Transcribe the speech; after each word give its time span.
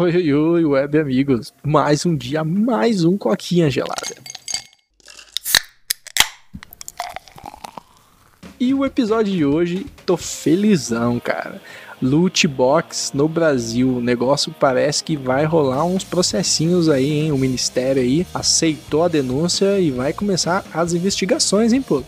Oi, 0.00 0.32
oi, 0.32 0.64
web 0.64 0.96
amigos. 0.96 1.52
Mais 1.60 2.06
um 2.06 2.14
dia, 2.14 2.44
mais 2.44 3.02
um 3.02 3.18
coquinha 3.18 3.68
gelada. 3.68 4.14
E 8.60 8.72
o 8.72 8.84
episódio 8.84 9.32
de 9.32 9.44
hoje, 9.44 9.86
tô 10.06 10.16
felizão, 10.16 11.18
cara. 11.18 11.60
Loot 12.00 12.46
box 12.46 13.10
no 13.12 13.28
Brasil. 13.28 13.96
O 13.96 14.00
negócio 14.00 14.54
parece 14.60 15.02
que 15.02 15.16
vai 15.16 15.44
rolar 15.44 15.84
uns 15.84 16.04
processinhos 16.04 16.88
aí, 16.88 17.10
hein? 17.10 17.32
O 17.32 17.38
ministério 17.38 18.00
aí 18.00 18.24
aceitou 18.32 19.02
a 19.02 19.08
denúncia 19.08 19.80
e 19.80 19.90
vai 19.90 20.12
começar 20.12 20.64
as 20.72 20.92
investigações, 20.92 21.72
hein, 21.72 21.82
pô? 21.82 22.04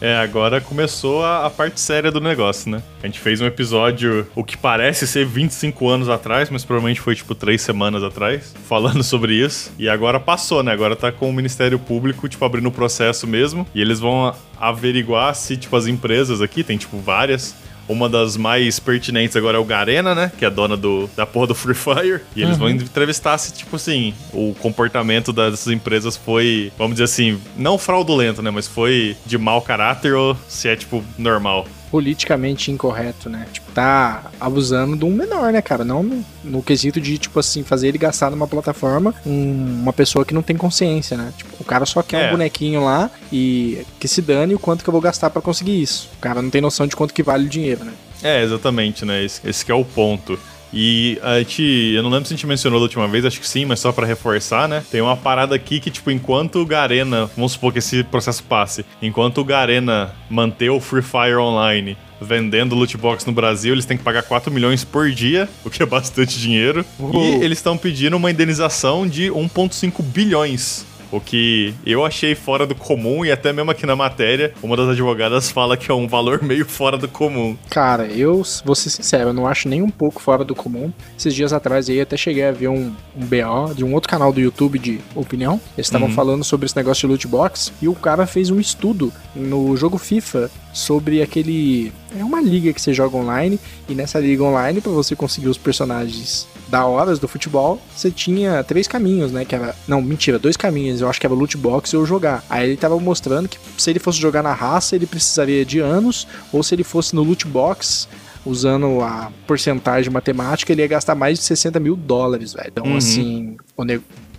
É, 0.00 0.16
agora 0.16 0.60
começou 0.60 1.24
a, 1.24 1.46
a, 1.46 1.50
parte 1.50 1.80
séria 1.80 2.10
do 2.10 2.20
negócio, 2.20 2.70
né? 2.70 2.82
A 3.02 3.06
gente 3.06 3.18
fez 3.18 3.40
um 3.40 3.46
episódio, 3.46 4.26
o 4.34 4.44
que 4.44 4.56
parece 4.56 5.06
ser 5.06 5.24
25 5.24 5.88
anos 5.88 6.08
atrás, 6.08 6.50
mas 6.50 6.64
provavelmente 6.64 7.00
foi 7.00 7.14
tipo 7.14 7.34
3 7.34 7.60
semanas 7.60 8.02
atrás, 8.02 8.54
falando 8.68 9.02
sobre 9.04 9.34
isso. 9.34 9.72
E 9.78 9.88
agora 9.88 10.18
passou, 10.20 10.62
né? 10.62 10.72
Agora 10.72 10.96
tá 10.96 11.10
com 11.10 11.30
o 11.30 11.32
Ministério 11.32 11.78
Público, 11.78 12.28
tipo, 12.28 12.44
abrindo 12.44 12.68
o 12.68 12.72
processo 12.72 13.26
mesmo. 13.26 13.66
E 13.74 13.80
eles 13.80 14.00
vão 14.00 14.34
averiguar 14.58 15.34
se, 15.34 15.56
tipo, 15.56 15.76
as 15.76 15.86
empresas 15.86 16.40
aqui, 16.40 16.62
tem 16.62 16.76
tipo 16.76 16.98
várias, 16.98 17.54
uma 17.88 18.08
das 18.08 18.36
mais 18.36 18.78
pertinentes 18.78 19.36
agora 19.36 19.56
é 19.56 19.60
o 19.60 19.64
Garena, 19.64 20.14
né? 20.14 20.32
Que 20.38 20.44
é 20.44 20.48
a 20.48 20.50
dona 20.50 20.76
do, 20.76 21.08
da 21.16 21.26
porra 21.26 21.48
do 21.48 21.54
Free 21.54 21.74
Fire. 21.74 22.20
E 22.34 22.42
eles 22.42 22.54
uhum. 22.54 22.60
vão 22.60 22.70
entrevistar 22.70 23.36
se, 23.38 23.52
tipo 23.52 23.76
assim, 23.76 24.14
o 24.32 24.54
comportamento 24.60 25.32
dessas 25.32 25.72
empresas 25.72 26.16
foi, 26.16 26.72
vamos 26.78 26.94
dizer 26.94 27.04
assim, 27.04 27.40
não 27.56 27.78
fraudulento, 27.78 28.42
né? 28.42 28.50
Mas 28.50 28.66
foi 28.66 29.16
de 29.26 29.38
mau 29.38 29.60
caráter 29.60 30.14
ou 30.14 30.36
se 30.48 30.68
é, 30.68 30.76
tipo, 30.76 31.04
normal 31.18 31.66
politicamente 31.94 32.72
incorreto, 32.72 33.30
né? 33.30 33.46
Tipo, 33.52 33.70
tá 33.70 34.28
abusando 34.40 34.96
de 34.96 35.04
um 35.04 35.12
menor, 35.12 35.52
né, 35.52 35.62
cara? 35.62 35.84
Não 35.84 36.02
no, 36.02 36.24
no 36.42 36.60
quesito 36.60 37.00
de, 37.00 37.16
tipo 37.18 37.38
assim, 37.38 37.62
fazer 37.62 37.86
ele 37.86 37.98
gastar 37.98 38.32
numa 38.32 38.48
plataforma 38.48 39.14
um, 39.24 39.80
uma 39.80 39.92
pessoa 39.92 40.24
que 40.24 40.34
não 40.34 40.42
tem 40.42 40.56
consciência, 40.56 41.16
né? 41.16 41.32
Tipo, 41.36 41.54
o 41.60 41.64
cara 41.64 41.86
só 41.86 42.02
quer 42.02 42.24
é. 42.24 42.26
um 42.26 42.30
bonequinho 42.32 42.82
lá 42.84 43.08
e 43.32 43.86
que 44.00 44.08
se 44.08 44.20
dane 44.20 44.56
o 44.56 44.58
quanto 44.58 44.82
que 44.82 44.90
eu 44.90 44.92
vou 44.92 45.00
gastar 45.00 45.30
para 45.30 45.40
conseguir 45.40 45.80
isso. 45.80 46.10
O 46.16 46.20
cara 46.20 46.42
não 46.42 46.50
tem 46.50 46.60
noção 46.60 46.84
de 46.84 46.96
quanto 46.96 47.14
que 47.14 47.22
vale 47.22 47.46
o 47.46 47.48
dinheiro, 47.48 47.84
né? 47.84 47.92
É, 48.24 48.42
exatamente, 48.42 49.04
né? 49.04 49.22
Esse, 49.22 49.48
esse 49.48 49.70
é 49.70 49.74
o 49.74 49.84
ponto. 49.84 50.36
E 50.74 51.18
a 51.22 51.38
gente, 51.38 51.62
eu 51.94 52.02
não 52.02 52.10
lembro 52.10 52.26
se 52.26 52.34
a 52.34 52.36
gente 52.36 52.46
mencionou 52.46 52.80
da 52.80 52.84
última 52.84 53.06
vez, 53.06 53.24
acho 53.24 53.40
que 53.40 53.46
sim, 53.46 53.64
mas 53.64 53.78
só 53.78 53.92
para 53.92 54.06
reforçar, 54.06 54.68
né? 54.68 54.82
Tem 54.90 55.00
uma 55.00 55.16
parada 55.16 55.54
aqui 55.54 55.78
que, 55.78 55.90
tipo, 55.90 56.10
enquanto 56.10 56.60
o 56.60 56.66
Garena, 56.66 57.30
vamos 57.36 57.52
supor 57.52 57.72
que 57.72 57.78
esse 57.78 58.02
processo 58.02 58.42
passe, 58.42 58.84
enquanto 59.00 59.38
o 59.38 59.44
Garena 59.44 60.12
manter 60.28 60.70
o 60.70 60.80
Free 60.80 61.02
Fire 61.02 61.36
Online 61.36 61.96
vendendo 62.20 62.74
loot 62.74 62.96
box 62.96 63.26
no 63.26 63.32
Brasil, 63.32 63.74
eles 63.74 63.84
têm 63.84 63.96
que 63.96 64.02
pagar 64.02 64.22
4 64.22 64.50
milhões 64.50 64.82
por 64.82 65.10
dia, 65.10 65.48
o 65.64 65.70
que 65.70 65.82
é 65.82 65.86
bastante 65.86 66.40
dinheiro. 66.40 66.84
Uhum. 66.98 67.40
E 67.40 67.44
eles 67.44 67.58
estão 67.58 67.76
pedindo 67.76 68.16
uma 68.16 68.30
indenização 68.30 69.06
de 69.06 69.30
1,5 69.30 70.02
bilhões 70.02 70.86
o 71.10 71.20
que 71.20 71.74
eu 71.84 72.04
achei 72.04 72.34
fora 72.34 72.66
do 72.66 72.74
comum 72.74 73.24
e 73.24 73.30
até 73.30 73.52
mesmo 73.52 73.70
aqui 73.70 73.86
na 73.86 73.96
matéria, 73.96 74.52
uma 74.62 74.76
das 74.76 74.88
advogadas 74.88 75.50
fala 75.50 75.76
que 75.76 75.90
é 75.90 75.94
um 75.94 76.08
valor 76.08 76.42
meio 76.42 76.66
fora 76.66 76.96
do 76.96 77.08
comum. 77.08 77.56
Cara, 77.70 78.06
eu 78.06 78.42
vou 78.64 78.74
ser 78.74 78.90
sincero, 78.90 79.30
eu 79.30 79.32
não 79.32 79.46
acho 79.46 79.68
nem 79.68 79.82
um 79.82 79.90
pouco 79.90 80.20
fora 80.20 80.44
do 80.44 80.54
comum. 80.54 80.92
Esses 81.18 81.34
dias 81.34 81.52
atrás 81.52 81.88
aí 81.88 82.00
até 82.00 82.16
cheguei 82.16 82.44
a 82.44 82.52
ver 82.52 82.68
um, 82.68 82.92
um 83.16 83.26
BO 83.26 83.74
de 83.74 83.84
um 83.84 83.94
outro 83.94 84.08
canal 84.08 84.32
do 84.32 84.40
YouTube 84.40 84.78
de 84.78 85.00
opinião. 85.14 85.60
Eles 85.76 85.86
estavam 85.86 86.08
uhum. 86.08 86.14
falando 86.14 86.44
sobre 86.44 86.66
esse 86.66 86.76
negócio 86.76 87.02
de 87.02 87.12
loot 87.12 87.26
box 87.26 87.72
e 87.80 87.88
o 87.88 87.94
cara 87.94 88.26
fez 88.26 88.50
um 88.50 88.60
estudo 88.60 89.12
no 89.34 89.76
jogo 89.76 89.98
FIFA 89.98 90.50
sobre 90.72 91.22
aquele. 91.22 91.92
É 92.18 92.24
uma 92.24 92.40
liga 92.40 92.72
que 92.72 92.80
você 92.80 92.92
joga 92.92 93.16
online, 93.16 93.58
e 93.88 93.94
nessa 93.94 94.18
liga 94.18 94.42
online, 94.42 94.80
para 94.80 94.92
você 94.92 95.16
conseguir 95.16 95.48
os 95.48 95.58
personagens 95.58 96.46
da 96.68 96.86
horas 96.86 97.18
do 97.18 97.28
futebol, 97.28 97.80
você 97.94 98.10
tinha 98.10 98.62
três 98.64 98.88
caminhos, 98.88 99.32
né? 99.32 99.44
Que 99.44 99.54
era. 99.54 99.74
Não, 99.86 100.00
mentira, 100.00 100.38
dois 100.38 100.56
caminhos. 100.56 101.00
Eu 101.00 101.08
acho 101.08 101.20
que 101.20 101.26
era 101.26 101.34
loot 101.34 101.56
box 101.56 101.94
ou 101.94 102.06
jogar. 102.06 102.44
Aí 102.48 102.68
ele 102.68 102.76
tava 102.76 102.98
mostrando 102.98 103.48
que 103.48 103.58
se 103.76 103.90
ele 103.90 103.98
fosse 103.98 104.18
jogar 104.18 104.42
na 104.42 104.52
raça, 104.52 104.96
ele 104.96 105.06
precisaria 105.06 105.64
de 105.64 105.78
anos, 105.78 106.26
ou 106.52 106.62
se 106.62 106.74
ele 106.74 106.84
fosse 106.84 107.14
no 107.14 107.22
loot 107.22 107.46
box, 107.46 108.08
usando 108.44 109.00
a 109.00 109.30
porcentagem 109.46 110.12
matemática, 110.12 110.72
ele 110.72 110.82
ia 110.82 110.88
gastar 110.88 111.14
mais 111.14 111.38
de 111.38 111.44
60 111.44 111.80
mil 111.80 111.96
dólares, 111.96 112.52
velho. 112.52 112.68
Então, 112.68 112.84
uhum. 112.84 112.96
assim, 112.96 113.56
o, 113.76 113.84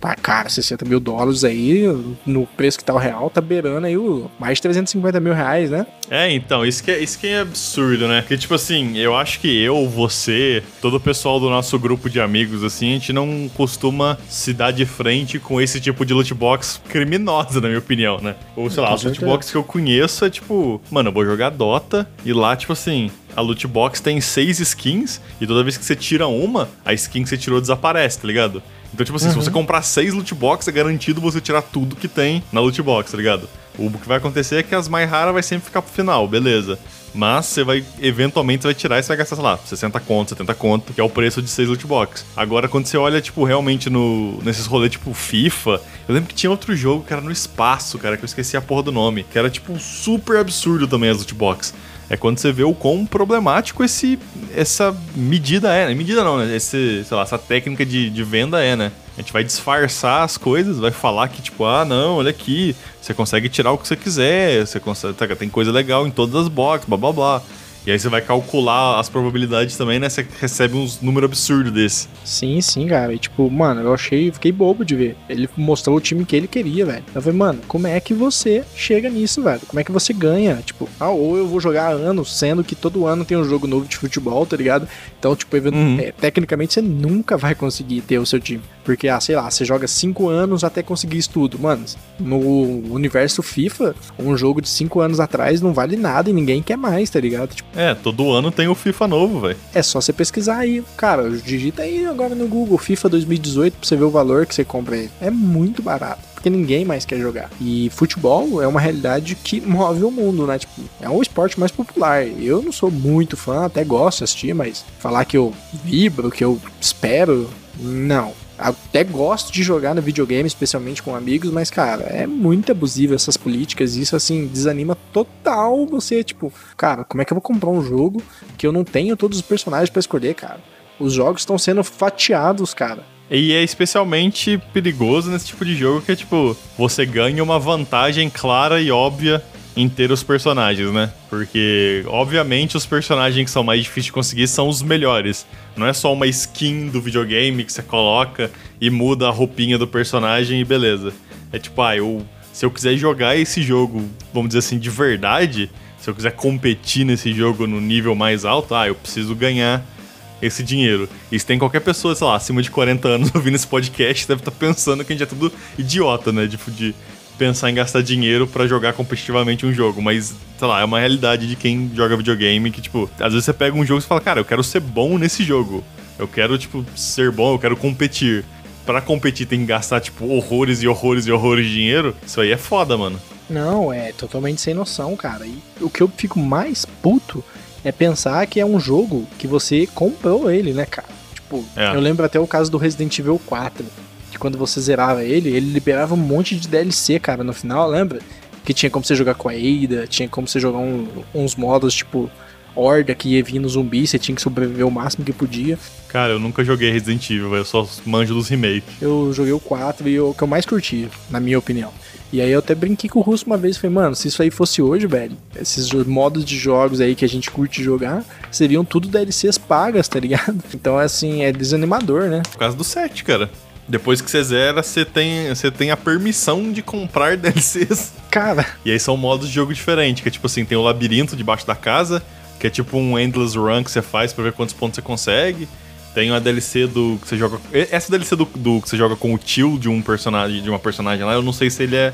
Tá 0.00 0.14
cara, 0.14 0.48
60 0.48 0.84
mil 0.84 1.00
dólares 1.00 1.44
aí, 1.44 1.84
no 2.24 2.46
preço 2.46 2.78
que 2.78 2.84
tá 2.84 2.94
o 2.94 2.98
real, 2.98 3.30
tá 3.30 3.40
beirando 3.40 3.86
aí 3.86 3.96
o 3.96 4.30
mais 4.38 4.58
de 4.58 4.62
350 4.62 5.20
mil 5.20 5.32
reais, 5.32 5.70
né? 5.70 5.86
É, 6.10 6.30
então, 6.30 6.64
isso 6.64 6.82
que 6.82 6.90
é, 6.90 6.98
isso 6.98 7.18
que 7.18 7.26
é 7.26 7.40
absurdo, 7.40 8.06
né? 8.06 8.20
Porque, 8.20 8.36
tipo 8.36 8.54
assim, 8.54 8.96
eu 8.98 9.16
acho 9.16 9.40
que 9.40 9.62
eu, 9.62 9.88
você, 9.88 10.62
todo 10.80 10.96
o 10.96 11.00
pessoal 11.00 11.40
do 11.40 11.50
nosso 11.50 11.78
grupo 11.78 12.08
de 12.08 12.20
amigos, 12.20 12.62
assim, 12.62 12.90
a 12.90 12.92
gente 12.92 13.12
não 13.12 13.50
costuma 13.54 14.18
se 14.28 14.52
dar 14.52 14.70
de 14.70 14.84
frente 14.84 15.38
com 15.38 15.60
esse 15.60 15.80
tipo 15.80 16.04
de 16.04 16.14
loot 16.14 16.32
box 16.34 16.80
criminosa, 16.88 17.60
na 17.60 17.68
minha 17.68 17.78
opinião, 17.78 18.20
né? 18.20 18.36
Ou, 18.54 18.70
sei 18.70 18.82
lá, 18.82 18.94
os 18.94 19.02
loot 19.02 19.20
box 19.24 19.50
que 19.50 19.56
eu 19.56 19.64
conheço 19.64 20.24
é 20.24 20.30
tipo, 20.30 20.80
mano, 20.90 21.08
eu 21.08 21.12
vou 21.12 21.24
jogar 21.24 21.50
Dota 21.50 22.08
e 22.24 22.32
lá, 22.32 22.54
tipo 22.54 22.72
assim, 22.72 23.10
a 23.34 23.40
loot 23.40 23.66
box 23.66 24.00
tem 24.00 24.20
seis 24.20 24.60
skins 24.60 25.20
e 25.40 25.46
toda 25.46 25.62
vez 25.62 25.76
que 25.76 25.84
você 25.84 25.96
tira 25.96 26.26
uma, 26.26 26.68
a 26.84 26.94
skin 26.94 27.22
que 27.22 27.28
você 27.28 27.36
tirou 27.36 27.60
desaparece, 27.60 28.20
tá 28.20 28.26
ligado? 28.26 28.62
Então, 28.96 29.04
tipo 29.04 29.16
assim, 29.16 29.26
uhum. 29.26 29.32
se 29.32 29.36
você 29.36 29.48
uhum. 29.50 29.54
comprar 29.56 29.82
seis 29.82 30.14
loot 30.14 30.34
box, 30.34 30.66
é 30.66 30.72
garantido 30.72 31.20
você 31.20 31.38
tirar 31.38 31.60
tudo 31.60 31.94
que 31.94 32.08
tem 32.08 32.42
na 32.50 32.60
loot 32.60 32.80
box, 32.80 33.10
tá 33.10 33.18
ligado? 33.18 33.46
O 33.78 33.90
que 33.90 34.08
vai 34.08 34.16
acontecer 34.16 34.56
é 34.56 34.62
que 34.62 34.74
as 34.74 34.88
mais 34.88 35.08
raras 35.08 35.34
vai 35.34 35.42
sempre 35.42 35.66
ficar 35.66 35.82
pro 35.82 35.92
final, 35.92 36.26
beleza. 36.26 36.78
Mas 37.14 37.44
você 37.44 37.62
vai, 37.62 37.84
eventualmente, 38.00 38.62
você 38.62 38.68
vai 38.68 38.74
tirar 38.74 38.98
e 38.98 39.02
você 39.02 39.08
vai 39.08 39.18
gastar, 39.18 39.36
sei 39.36 39.44
lá, 39.44 39.58
60 39.58 40.00
conto, 40.00 40.30
70 40.30 40.54
conto, 40.54 40.94
que 40.94 41.00
é 41.00 41.04
o 41.04 41.10
preço 41.10 41.42
de 41.42 41.50
6 41.50 41.68
loot 41.68 41.86
box. 41.86 42.24
Agora, 42.34 42.68
quando 42.68 42.86
você 42.86 42.96
olha, 42.96 43.20
tipo, 43.20 43.44
realmente 43.44 43.90
no, 43.90 44.42
nesses 44.42 44.64
rolês, 44.64 44.92
tipo, 44.92 45.12
FIFA, 45.12 45.78
eu 46.08 46.14
lembro 46.14 46.30
que 46.30 46.34
tinha 46.34 46.50
outro 46.50 46.74
jogo 46.74 47.04
que 47.04 47.12
era 47.12 47.20
no 47.20 47.30
espaço, 47.30 47.98
cara, 47.98 48.16
que 48.16 48.24
eu 48.24 48.26
esqueci 48.26 48.56
a 48.56 48.62
porra 48.62 48.84
do 48.84 48.92
nome, 48.92 49.26
que 49.30 49.38
era, 49.38 49.50
tipo, 49.50 49.78
super 49.78 50.38
absurdo 50.38 50.88
também 50.88 51.10
as 51.10 51.18
loot 51.18 51.34
box 51.34 51.74
é 52.08 52.16
quando 52.16 52.38
você 52.38 52.52
vê 52.52 52.62
o 52.62 52.72
quão 52.72 53.04
problemático 53.04 53.82
esse, 53.82 54.18
essa 54.54 54.96
medida 55.14 55.72
é. 55.72 55.86
Né? 55.86 55.94
Medida 55.94 56.22
não, 56.22 56.38
né? 56.38 56.54
Esse, 56.54 57.04
sei 57.04 57.16
lá, 57.16 57.22
essa 57.22 57.38
técnica 57.38 57.84
de, 57.84 58.08
de 58.10 58.22
venda 58.22 58.62
é, 58.62 58.76
né? 58.76 58.92
A 59.16 59.20
gente 59.20 59.32
vai 59.32 59.42
disfarçar 59.42 60.22
as 60.22 60.36
coisas, 60.36 60.78
vai 60.78 60.90
falar 60.90 61.28
que, 61.28 61.40
tipo, 61.40 61.64
ah, 61.64 61.84
não, 61.84 62.16
olha 62.16 62.30
aqui, 62.30 62.76
você 63.00 63.14
consegue 63.14 63.48
tirar 63.48 63.72
o 63.72 63.78
que 63.78 63.88
você 63.88 63.96
quiser, 63.96 64.66
você 64.66 64.78
consegue, 64.78 65.34
tem 65.36 65.48
coisa 65.48 65.72
legal 65.72 66.06
em 66.06 66.10
todas 66.10 66.34
as 66.34 66.48
boxes, 66.48 66.86
blá 66.88 66.98
blá 66.98 67.12
blá. 67.12 67.42
E 67.86 67.92
aí 67.92 67.98
você 67.98 68.08
vai 68.08 68.20
calcular 68.20 68.98
as 68.98 69.08
probabilidades 69.08 69.76
também, 69.76 70.00
né? 70.00 70.08
Você 70.08 70.26
recebe 70.40 70.76
uns 70.76 71.00
números 71.00 71.30
absurdos 71.30 71.72
desse. 71.72 72.08
Sim, 72.24 72.60
sim, 72.60 72.88
cara. 72.88 73.14
E 73.14 73.18
tipo, 73.18 73.48
mano, 73.48 73.80
eu 73.80 73.94
achei, 73.94 74.32
fiquei 74.32 74.50
bobo 74.50 74.84
de 74.84 74.96
ver. 74.96 75.16
Ele 75.28 75.48
mostrou 75.56 75.96
o 75.96 76.00
time 76.00 76.24
que 76.24 76.34
ele 76.34 76.48
queria, 76.48 76.84
velho. 76.84 77.04
Eu 77.14 77.22
falei, 77.22 77.38
mano, 77.38 77.60
como 77.68 77.86
é 77.86 78.00
que 78.00 78.12
você 78.12 78.64
chega 78.74 79.08
nisso, 79.08 79.40
velho? 79.40 79.60
Como 79.68 79.78
é 79.78 79.84
que 79.84 79.92
você 79.92 80.12
ganha? 80.12 80.56
Tipo, 80.66 80.88
ah, 80.98 81.10
ou 81.10 81.36
eu 81.36 81.46
vou 81.46 81.60
jogar 81.60 81.90
anos, 81.90 82.36
sendo 82.36 82.64
que 82.64 82.74
todo 82.74 83.06
ano 83.06 83.24
tem 83.24 83.36
um 83.36 83.44
jogo 83.44 83.68
novo 83.68 83.86
de 83.86 83.96
futebol, 83.96 84.44
tá 84.44 84.56
ligado? 84.56 84.88
Então, 85.16 85.36
tipo, 85.36 85.56
uhum. 85.56 86.00
é, 86.00 86.10
tecnicamente 86.10 86.74
você 86.74 86.82
nunca 86.82 87.36
vai 87.36 87.54
conseguir 87.54 88.00
ter 88.00 88.18
o 88.18 88.26
seu 88.26 88.40
time. 88.40 88.62
Porque, 88.86 89.08
ah, 89.08 89.18
sei 89.18 89.34
lá, 89.34 89.50
você 89.50 89.64
joga 89.64 89.88
5 89.88 90.28
anos 90.28 90.62
até 90.62 90.80
conseguir 90.80 91.18
isso 91.18 91.30
tudo. 91.30 91.58
Mano, 91.58 91.84
no 92.20 92.38
universo 92.94 93.42
FIFA, 93.42 93.96
um 94.16 94.36
jogo 94.36 94.62
de 94.62 94.68
5 94.68 95.00
anos 95.00 95.18
atrás 95.18 95.60
não 95.60 95.72
vale 95.72 95.96
nada 95.96 96.30
e 96.30 96.32
ninguém 96.32 96.62
quer 96.62 96.76
mais, 96.76 97.10
tá 97.10 97.18
ligado? 97.18 97.52
Tipo, 97.52 97.68
é, 97.76 97.94
todo 97.96 98.30
ano 98.30 98.52
tem 98.52 98.68
o 98.68 98.76
FIFA 98.76 99.08
novo, 99.08 99.40
velho. 99.40 99.56
É 99.74 99.82
só 99.82 100.00
você 100.00 100.12
pesquisar 100.12 100.58
aí. 100.58 100.84
Cara, 100.96 101.28
digita 101.28 101.82
aí 101.82 102.06
agora 102.06 102.36
no 102.36 102.46
Google 102.46 102.78
FIFA 102.78 103.08
2018 103.08 103.76
pra 103.76 103.88
você 103.88 103.96
ver 103.96 104.04
o 104.04 104.10
valor 104.10 104.46
que 104.46 104.54
você 104.54 104.64
compra 104.64 104.96
ele. 104.96 105.10
É 105.20 105.32
muito 105.32 105.82
barato 105.82 106.22
porque 106.36 106.50
ninguém 106.50 106.84
mais 106.84 107.04
quer 107.04 107.18
jogar. 107.18 107.50
E 107.60 107.90
futebol 107.90 108.62
é 108.62 108.68
uma 108.68 108.78
realidade 108.78 109.34
que 109.34 109.60
move 109.60 110.04
o 110.04 110.12
mundo, 110.12 110.46
né? 110.46 110.58
Tipo, 110.58 110.82
é 111.00 111.08
um 111.08 111.20
esporte 111.20 111.58
mais 111.58 111.72
popular. 111.72 112.24
Eu 112.24 112.62
não 112.62 112.70
sou 112.70 112.88
muito 112.88 113.36
fã, 113.36 113.64
até 113.64 113.82
gosto 113.82 114.18
de 114.18 114.24
assistir, 114.24 114.54
mas 114.54 114.84
falar 115.00 115.24
que 115.24 115.36
eu 115.36 115.52
vibro, 115.82 116.30
que 116.30 116.44
eu 116.44 116.60
espero, 116.80 117.50
não 117.80 118.32
até 118.58 119.04
gosto 119.04 119.52
de 119.52 119.62
jogar 119.62 119.94
no 119.94 120.02
videogame, 120.02 120.46
especialmente 120.46 121.02
com 121.02 121.14
amigos, 121.14 121.50
mas, 121.50 121.70
cara, 121.70 122.04
é 122.04 122.26
muito 122.26 122.72
abusivo 122.72 123.14
essas 123.14 123.36
políticas. 123.36 123.96
E 123.96 124.02
isso, 124.02 124.16
assim, 124.16 124.46
desanima 124.46 124.96
total 125.12 125.86
você, 125.86 126.24
tipo, 126.24 126.52
cara, 126.76 127.04
como 127.04 127.22
é 127.22 127.24
que 127.24 127.32
eu 127.32 127.36
vou 127.36 127.42
comprar 127.42 127.70
um 127.70 127.82
jogo 127.82 128.22
que 128.56 128.66
eu 128.66 128.72
não 128.72 128.84
tenho 128.84 129.16
todos 129.16 129.38
os 129.38 129.44
personagens 129.44 129.90
para 129.90 130.00
escolher, 130.00 130.34
cara? 130.34 130.60
Os 130.98 131.12
jogos 131.12 131.42
estão 131.42 131.58
sendo 131.58 131.84
fatiados, 131.84 132.72
cara. 132.72 133.04
E 133.30 133.52
é 133.52 133.62
especialmente 133.62 134.56
perigoso 134.72 135.30
nesse 135.30 135.46
tipo 135.46 135.64
de 135.64 135.74
jogo 135.74 136.00
que 136.00 136.12
é 136.12 136.16
tipo, 136.16 136.56
você 136.78 137.04
ganha 137.04 137.42
uma 137.42 137.58
vantagem 137.58 138.30
clara 138.30 138.80
e 138.80 138.90
óbvia 138.90 139.42
ter 139.86 140.10
os 140.10 140.22
personagens, 140.22 140.90
né? 140.90 141.12
Porque, 141.28 142.02
obviamente, 142.06 142.78
os 142.78 142.86
personagens 142.86 143.44
que 143.44 143.50
são 143.50 143.62
mais 143.62 143.82
difíceis 143.82 144.06
de 144.06 144.12
conseguir 144.12 144.48
são 144.48 144.68
os 144.68 144.80
melhores. 144.80 145.46
Não 145.76 145.86
é 145.86 145.92
só 145.92 146.12
uma 146.14 146.26
skin 146.26 146.88
do 146.88 146.98
videogame 146.98 147.62
que 147.62 147.70
você 147.70 147.82
coloca 147.82 148.50
e 148.80 148.88
muda 148.88 149.28
a 149.28 149.30
roupinha 149.30 149.76
do 149.76 149.86
personagem 149.86 150.60
e 150.60 150.64
beleza. 150.64 151.12
É 151.52 151.58
tipo, 151.58 151.82
ah, 151.82 151.94
eu, 151.94 152.24
se 152.54 152.64
eu 152.64 152.70
quiser 152.70 152.96
jogar 152.96 153.36
esse 153.36 153.60
jogo, 153.60 154.02
vamos 154.32 154.48
dizer 154.48 154.60
assim, 154.60 154.78
de 154.78 154.88
verdade, 154.88 155.70
se 155.98 156.08
eu 156.08 156.14
quiser 156.14 156.32
competir 156.32 157.04
nesse 157.04 157.34
jogo 157.34 157.66
no 157.66 157.78
nível 157.78 158.14
mais 158.14 158.46
alto, 158.46 158.74
ah, 158.74 158.88
eu 158.88 158.94
preciso 158.94 159.34
ganhar 159.34 159.84
esse 160.40 160.62
dinheiro. 160.62 161.08
E 161.30 161.38
se 161.38 161.44
tem 161.44 161.58
qualquer 161.58 161.80
pessoa, 161.80 162.14
sei 162.14 162.26
lá, 162.26 162.36
acima 162.36 162.62
de 162.62 162.70
40 162.70 163.08
anos 163.08 163.30
ouvindo 163.34 163.56
esse 163.56 163.66
podcast, 163.66 164.26
deve 164.26 164.40
estar 164.40 164.50
tá 164.50 164.56
pensando 164.58 165.04
que 165.04 165.12
a 165.12 165.16
gente 165.16 165.22
é 165.22 165.26
tudo 165.26 165.52
idiota, 165.78 166.32
né? 166.32 166.46
De, 166.46 166.56
de 166.68 166.94
pensar 167.38 167.70
em 167.70 167.74
gastar 167.74 168.02
dinheiro 168.02 168.46
para 168.46 168.66
jogar 168.66 168.92
competitivamente 168.92 169.64
um 169.66 169.72
jogo. 169.72 170.02
Mas, 170.02 170.34
sei 170.58 170.68
lá, 170.68 170.80
é 170.80 170.84
uma 170.84 170.98
realidade 170.98 171.46
de 171.46 171.56
quem 171.56 171.90
joga 171.94 172.16
videogame 172.16 172.70
que, 172.70 172.80
tipo, 172.80 173.10
às 173.18 173.32
vezes 173.32 173.44
você 173.44 173.52
pega 173.52 173.76
um 173.76 173.84
jogo 173.84 174.00
e 174.00 174.04
fala, 174.04 174.20
cara, 174.20 174.40
eu 174.40 174.44
quero 174.44 174.62
ser 174.64 174.80
bom 174.80 175.18
nesse 175.18 175.44
jogo. 175.44 175.84
Eu 176.18 176.26
quero, 176.26 176.56
tipo, 176.58 176.84
ser 176.94 177.30
bom, 177.30 177.54
eu 177.54 177.58
quero 177.58 177.76
competir. 177.76 178.44
Pra 178.84 179.00
competir 179.00 179.46
tem 179.46 179.60
que 179.60 179.66
gastar, 179.66 180.00
tipo, 180.00 180.26
horrores 180.26 180.82
e 180.82 180.88
horrores 180.88 181.26
e 181.26 181.32
horrores 181.32 181.66
de 181.66 181.72
dinheiro. 181.72 182.16
Isso 182.26 182.40
aí 182.40 182.52
é 182.52 182.56
foda, 182.56 182.96
mano. 182.96 183.20
Não, 183.48 183.92
é 183.92 184.12
totalmente 184.12 184.60
sem 184.60 184.74
noção, 184.74 185.16
cara. 185.16 185.46
E 185.46 185.58
o 185.80 185.90
que 185.90 186.02
eu 186.02 186.08
fico 186.08 186.38
mais 186.38 186.84
puto 186.84 187.44
é 187.84 187.92
pensar 187.92 188.46
que 188.46 188.58
é 188.58 188.66
um 188.66 188.80
jogo 188.80 189.26
que 189.38 189.46
você 189.46 189.86
comprou 189.86 190.50
ele, 190.50 190.72
né, 190.72 190.84
cara? 190.84 191.08
Tipo, 191.34 191.64
é. 191.76 191.94
eu 191.94 192.00
lembro 192.00 192.24
até 192.24 192.40
o 192.40 192.46
caso 192.46 192.70
do 192.70 192.78
Resident 192.78 193.16
Evil 193.18 193.40
4, 193.46 193.84
que 194.30 194.38
quando 194.38 194.58
você 194.58 194.80
zerava 194.80 195.24
ele, 195.24 195.48
ele 195.50 195.72
liberava 195.72 196.14
um 196.14 196.18
monte 196.18 196.56
de 196.56 196.68
DLC, 196.68 197.18
cara, 197.18 197.42
no 197.42 197.52
final, 197.52 197.88
lembra? 197.88 198.20
Que 198.64 198.74
tinha 198.74 198.90
como 198.90 199.04
você 199.04 199.14
jogar 199.14 199.34
com 199.34 199.48
a 199.48 199.52
Ada, 199.52 200.06
tinha 200.06 200.28
como 200.28 200.46
você 200.46 200.58
jogar 200.58 200.78
um, 200.78 201.06
uns 201.34 201.54
modos, 201.54 201.94
tipo, 201.94 202.30
horda 202.76 203.14
que 203.14 203.30
ia 203.30 203.42
vir 203.42 203.58
no 203.58 203.68
zumbi, 203.68 204.06
você 204.06 204.18
tinha 204.18 204.34
que 204.34 204.42
sobreviver 204.42 204.86
o 204.86 204.90
máximo 204.90 205.24
que 205.24 205.32
podia. 205.32 205.78
Cara, 206.08 206.34
eu 206.34 206.38
nunca 206.38 206.62
joguei 206.62 206.90
Resident 206.90 207.30
Evil, 207.30 207.54
eu 207.54 207.64
só 207.64 207.88
manjo 208.04 208.34
dos 208.34 208.48
remakes. 208.48 209.00
Eu 209.00 209.32
joguei 209.32 209.52
o 209.52 209.60
4 209.60 210.08
e 210.08 210.20
o 210.20 210.34
que 210.34 210.42
eu 210.42 210.46
mais 210.46 210.66
curti, 210.66 211.08
na 211.30 211.40
minha 211.40 211.58
opinião. 211.58 211.92
E 212.32 212.40
aí 212.40 212.50
eu 212.50 212.58
até 212.58 212.74
brinquei 212.74 213.08
com 213.08 213.20
o 213.20 213.22
Russo 213.22 213.46
uma 213.46 213.56
vez, 213.56 213.76
falei, 213.76 213.94
mano, 213.94 214.14
se 214.14 214.28
isso 214.28 214.42
aí 214.42 214.50
fosse 214.50 214.82
hoje, 214.82 215.06
velho, 215.06 215.36
esses 215.58 215.90
modos 215.92 216.44
de 216.44 216.58
jogos 216.58 217.00
aí 217.00 217.14
que 217.14 217.24
a 217.24 217.28
gente 217.28 217.50
curte 217.50 217.82
jogar, 217.82 218.24
seriam 218.50 218.84
tudo 218.84 219.08
DLCs 219.08 219.56
pagas, 219.58 220.08
tá 220.08 220.20
ligado? 220.20 220.62
Então, 220.74 220.98
assim, 220.98 221.42
é 221.42 221.52
desanimador, 221.52 222.24
né? 222.24 222.42
Por 222.50 222.58
causa 222.58 222.76
do 222.76 222.84
7, 222.84 223.24
cara. 223.24 223.50
Depois 223.88 224.20
que 224.20 224.30
você 224.30 224.42
zera, 224.42 224.82
você 224.82 225.04
tem, 225.04 225.48
você 225.48 225.70
tem 225.70 225.90
a 225.90 225.96
permissão 225.96 226.72
de 226.72 226.82
comprar 226.82 227.36
DLCs. 227.38 228.12
Cara. 228.30 228.66
E 228.84 228.90
aí 228.90 228.98
são 228.98 229.16
modos 229.16 229.48
de 229.48 229.54
jogo 229.54 229.72
diferentes, 229.72 230.22
que 230.22 230.28
é 230.28 230.32
tipo 230.32 230.46
assim, 230.46 230.64
tem 230.64 230.76
o 230.76 230.82
labirinto 230.82 231.36
debaixo 231.36 231.66
da 231.66 231.74
casa, 231.74 232.22
que 232.58 232.66
é 232.66 232.70
tipo 232.70 232.96
um 232.98 233.18
endless 233.18 233.56
run 233.56 233.84
que 233.84 233.90
você 233.90 234.02
faz 234.02 234.32
para 234.32 234.44
ver 234.44 234.52
quantos 234.52 234.74
pontos 234.74 234.96
você 234.96 235.02
consegue. 235.02 235.68
Tem 236.14 236.30
a 236.30 236.38
DLC 236.38 236.86
do 236.86 237.18
que 237.20 237.28
você 237.28 237.36
joga. 237.36 237.60
Essa 237.72 238.10
DLC 238.10 238.34
do, 238.34 238.46
do 238.46 238.80
que 238.80 238.88
você 238.88 238.96
joga 238.96 239.14
com 239.14 239.34
o 239.34 239.38
tio 239.38 239.78
de 239.78 239.88
um 239.88 240.00
personagem, 240.00 240.62
de 240.62 240.70
uma 240.70 240.78
personagem 240.78 241.24
lá, 241.24 241.34
eu 241.34 241.42
não 241.42 241.52
sei 241.52 241.68
se 241.68 241.82
ele 241.82 241.94
é 241.94 242.12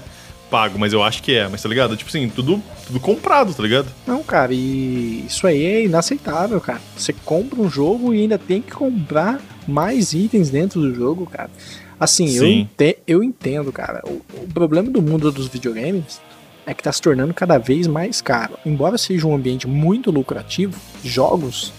pago, 0.50 0.78
mas 0.78 0.92
eu 0.92 1.02
acho 1.02 1.22
que 1.22 1.34
é, 1.34 1.48
mas 1.48 1.62
tá 1.62 1.68
ligado? 1.68 1.96
Tipo 1.96 2.10
assim, 2.10 2.28
tudo, 2.28 2.62
tudo 2.86 3.00
comprado, 3.00 3.54
tá 3.54 3.62
ligado? 3.62 3.86
Não, 4.06 4.22
cara, 4.22 4.52
e 4.52 5.24
isso 5.26 5.46
aí 5.46 5.64
é 5.64 5.84
inaceitável, 5.84 6.60
cara. 6.60 6.80
Você 6.94 7.14
compra 7.24 7.58
um 7.58 7.70
jogo 7.70 8.12
e 8.12 8.20
ainda 8.20 8.36
tem 8.36 8.60
que 8.60 8.70
comprar 8.70 9.40
mais 9.66 10.12
itens 10.12 10.50
dentro 10.50 10.80
do 10.80 10.94
jogo, 10.94 11.26
cara. 11.26 11.50
Assim, 11.98 12.28
eu, 12.34 12.44
ente 12.44 12.98
eu 13.06 13.22
entendo, 13.22 13.72
cara. 13.72 14.02
O, 14.04 14.20
o 14.42 14.48
problema 14.52 14.90
do 14.90 15.00
mundo 15.00 15.30
dos 15.30 15.46
videogames 15.48 16.20
é 16.66 16.74
que 16.74 16.82
tá 16.82 16.92
se 16.92 17.00
tornando 17.00 17.32
cada 17.34 17.58
vez 17.58 17.86
mais 17.86 18.20
caro. 18.20 18.58
Embora 18.64 18.98
seja 18.98 19.26
um 19.26 19.34
ambiente 19.34 19.66
muito 19.68 20.10
lucrativo, 20.10 20.78
jogos, 21.04 21.72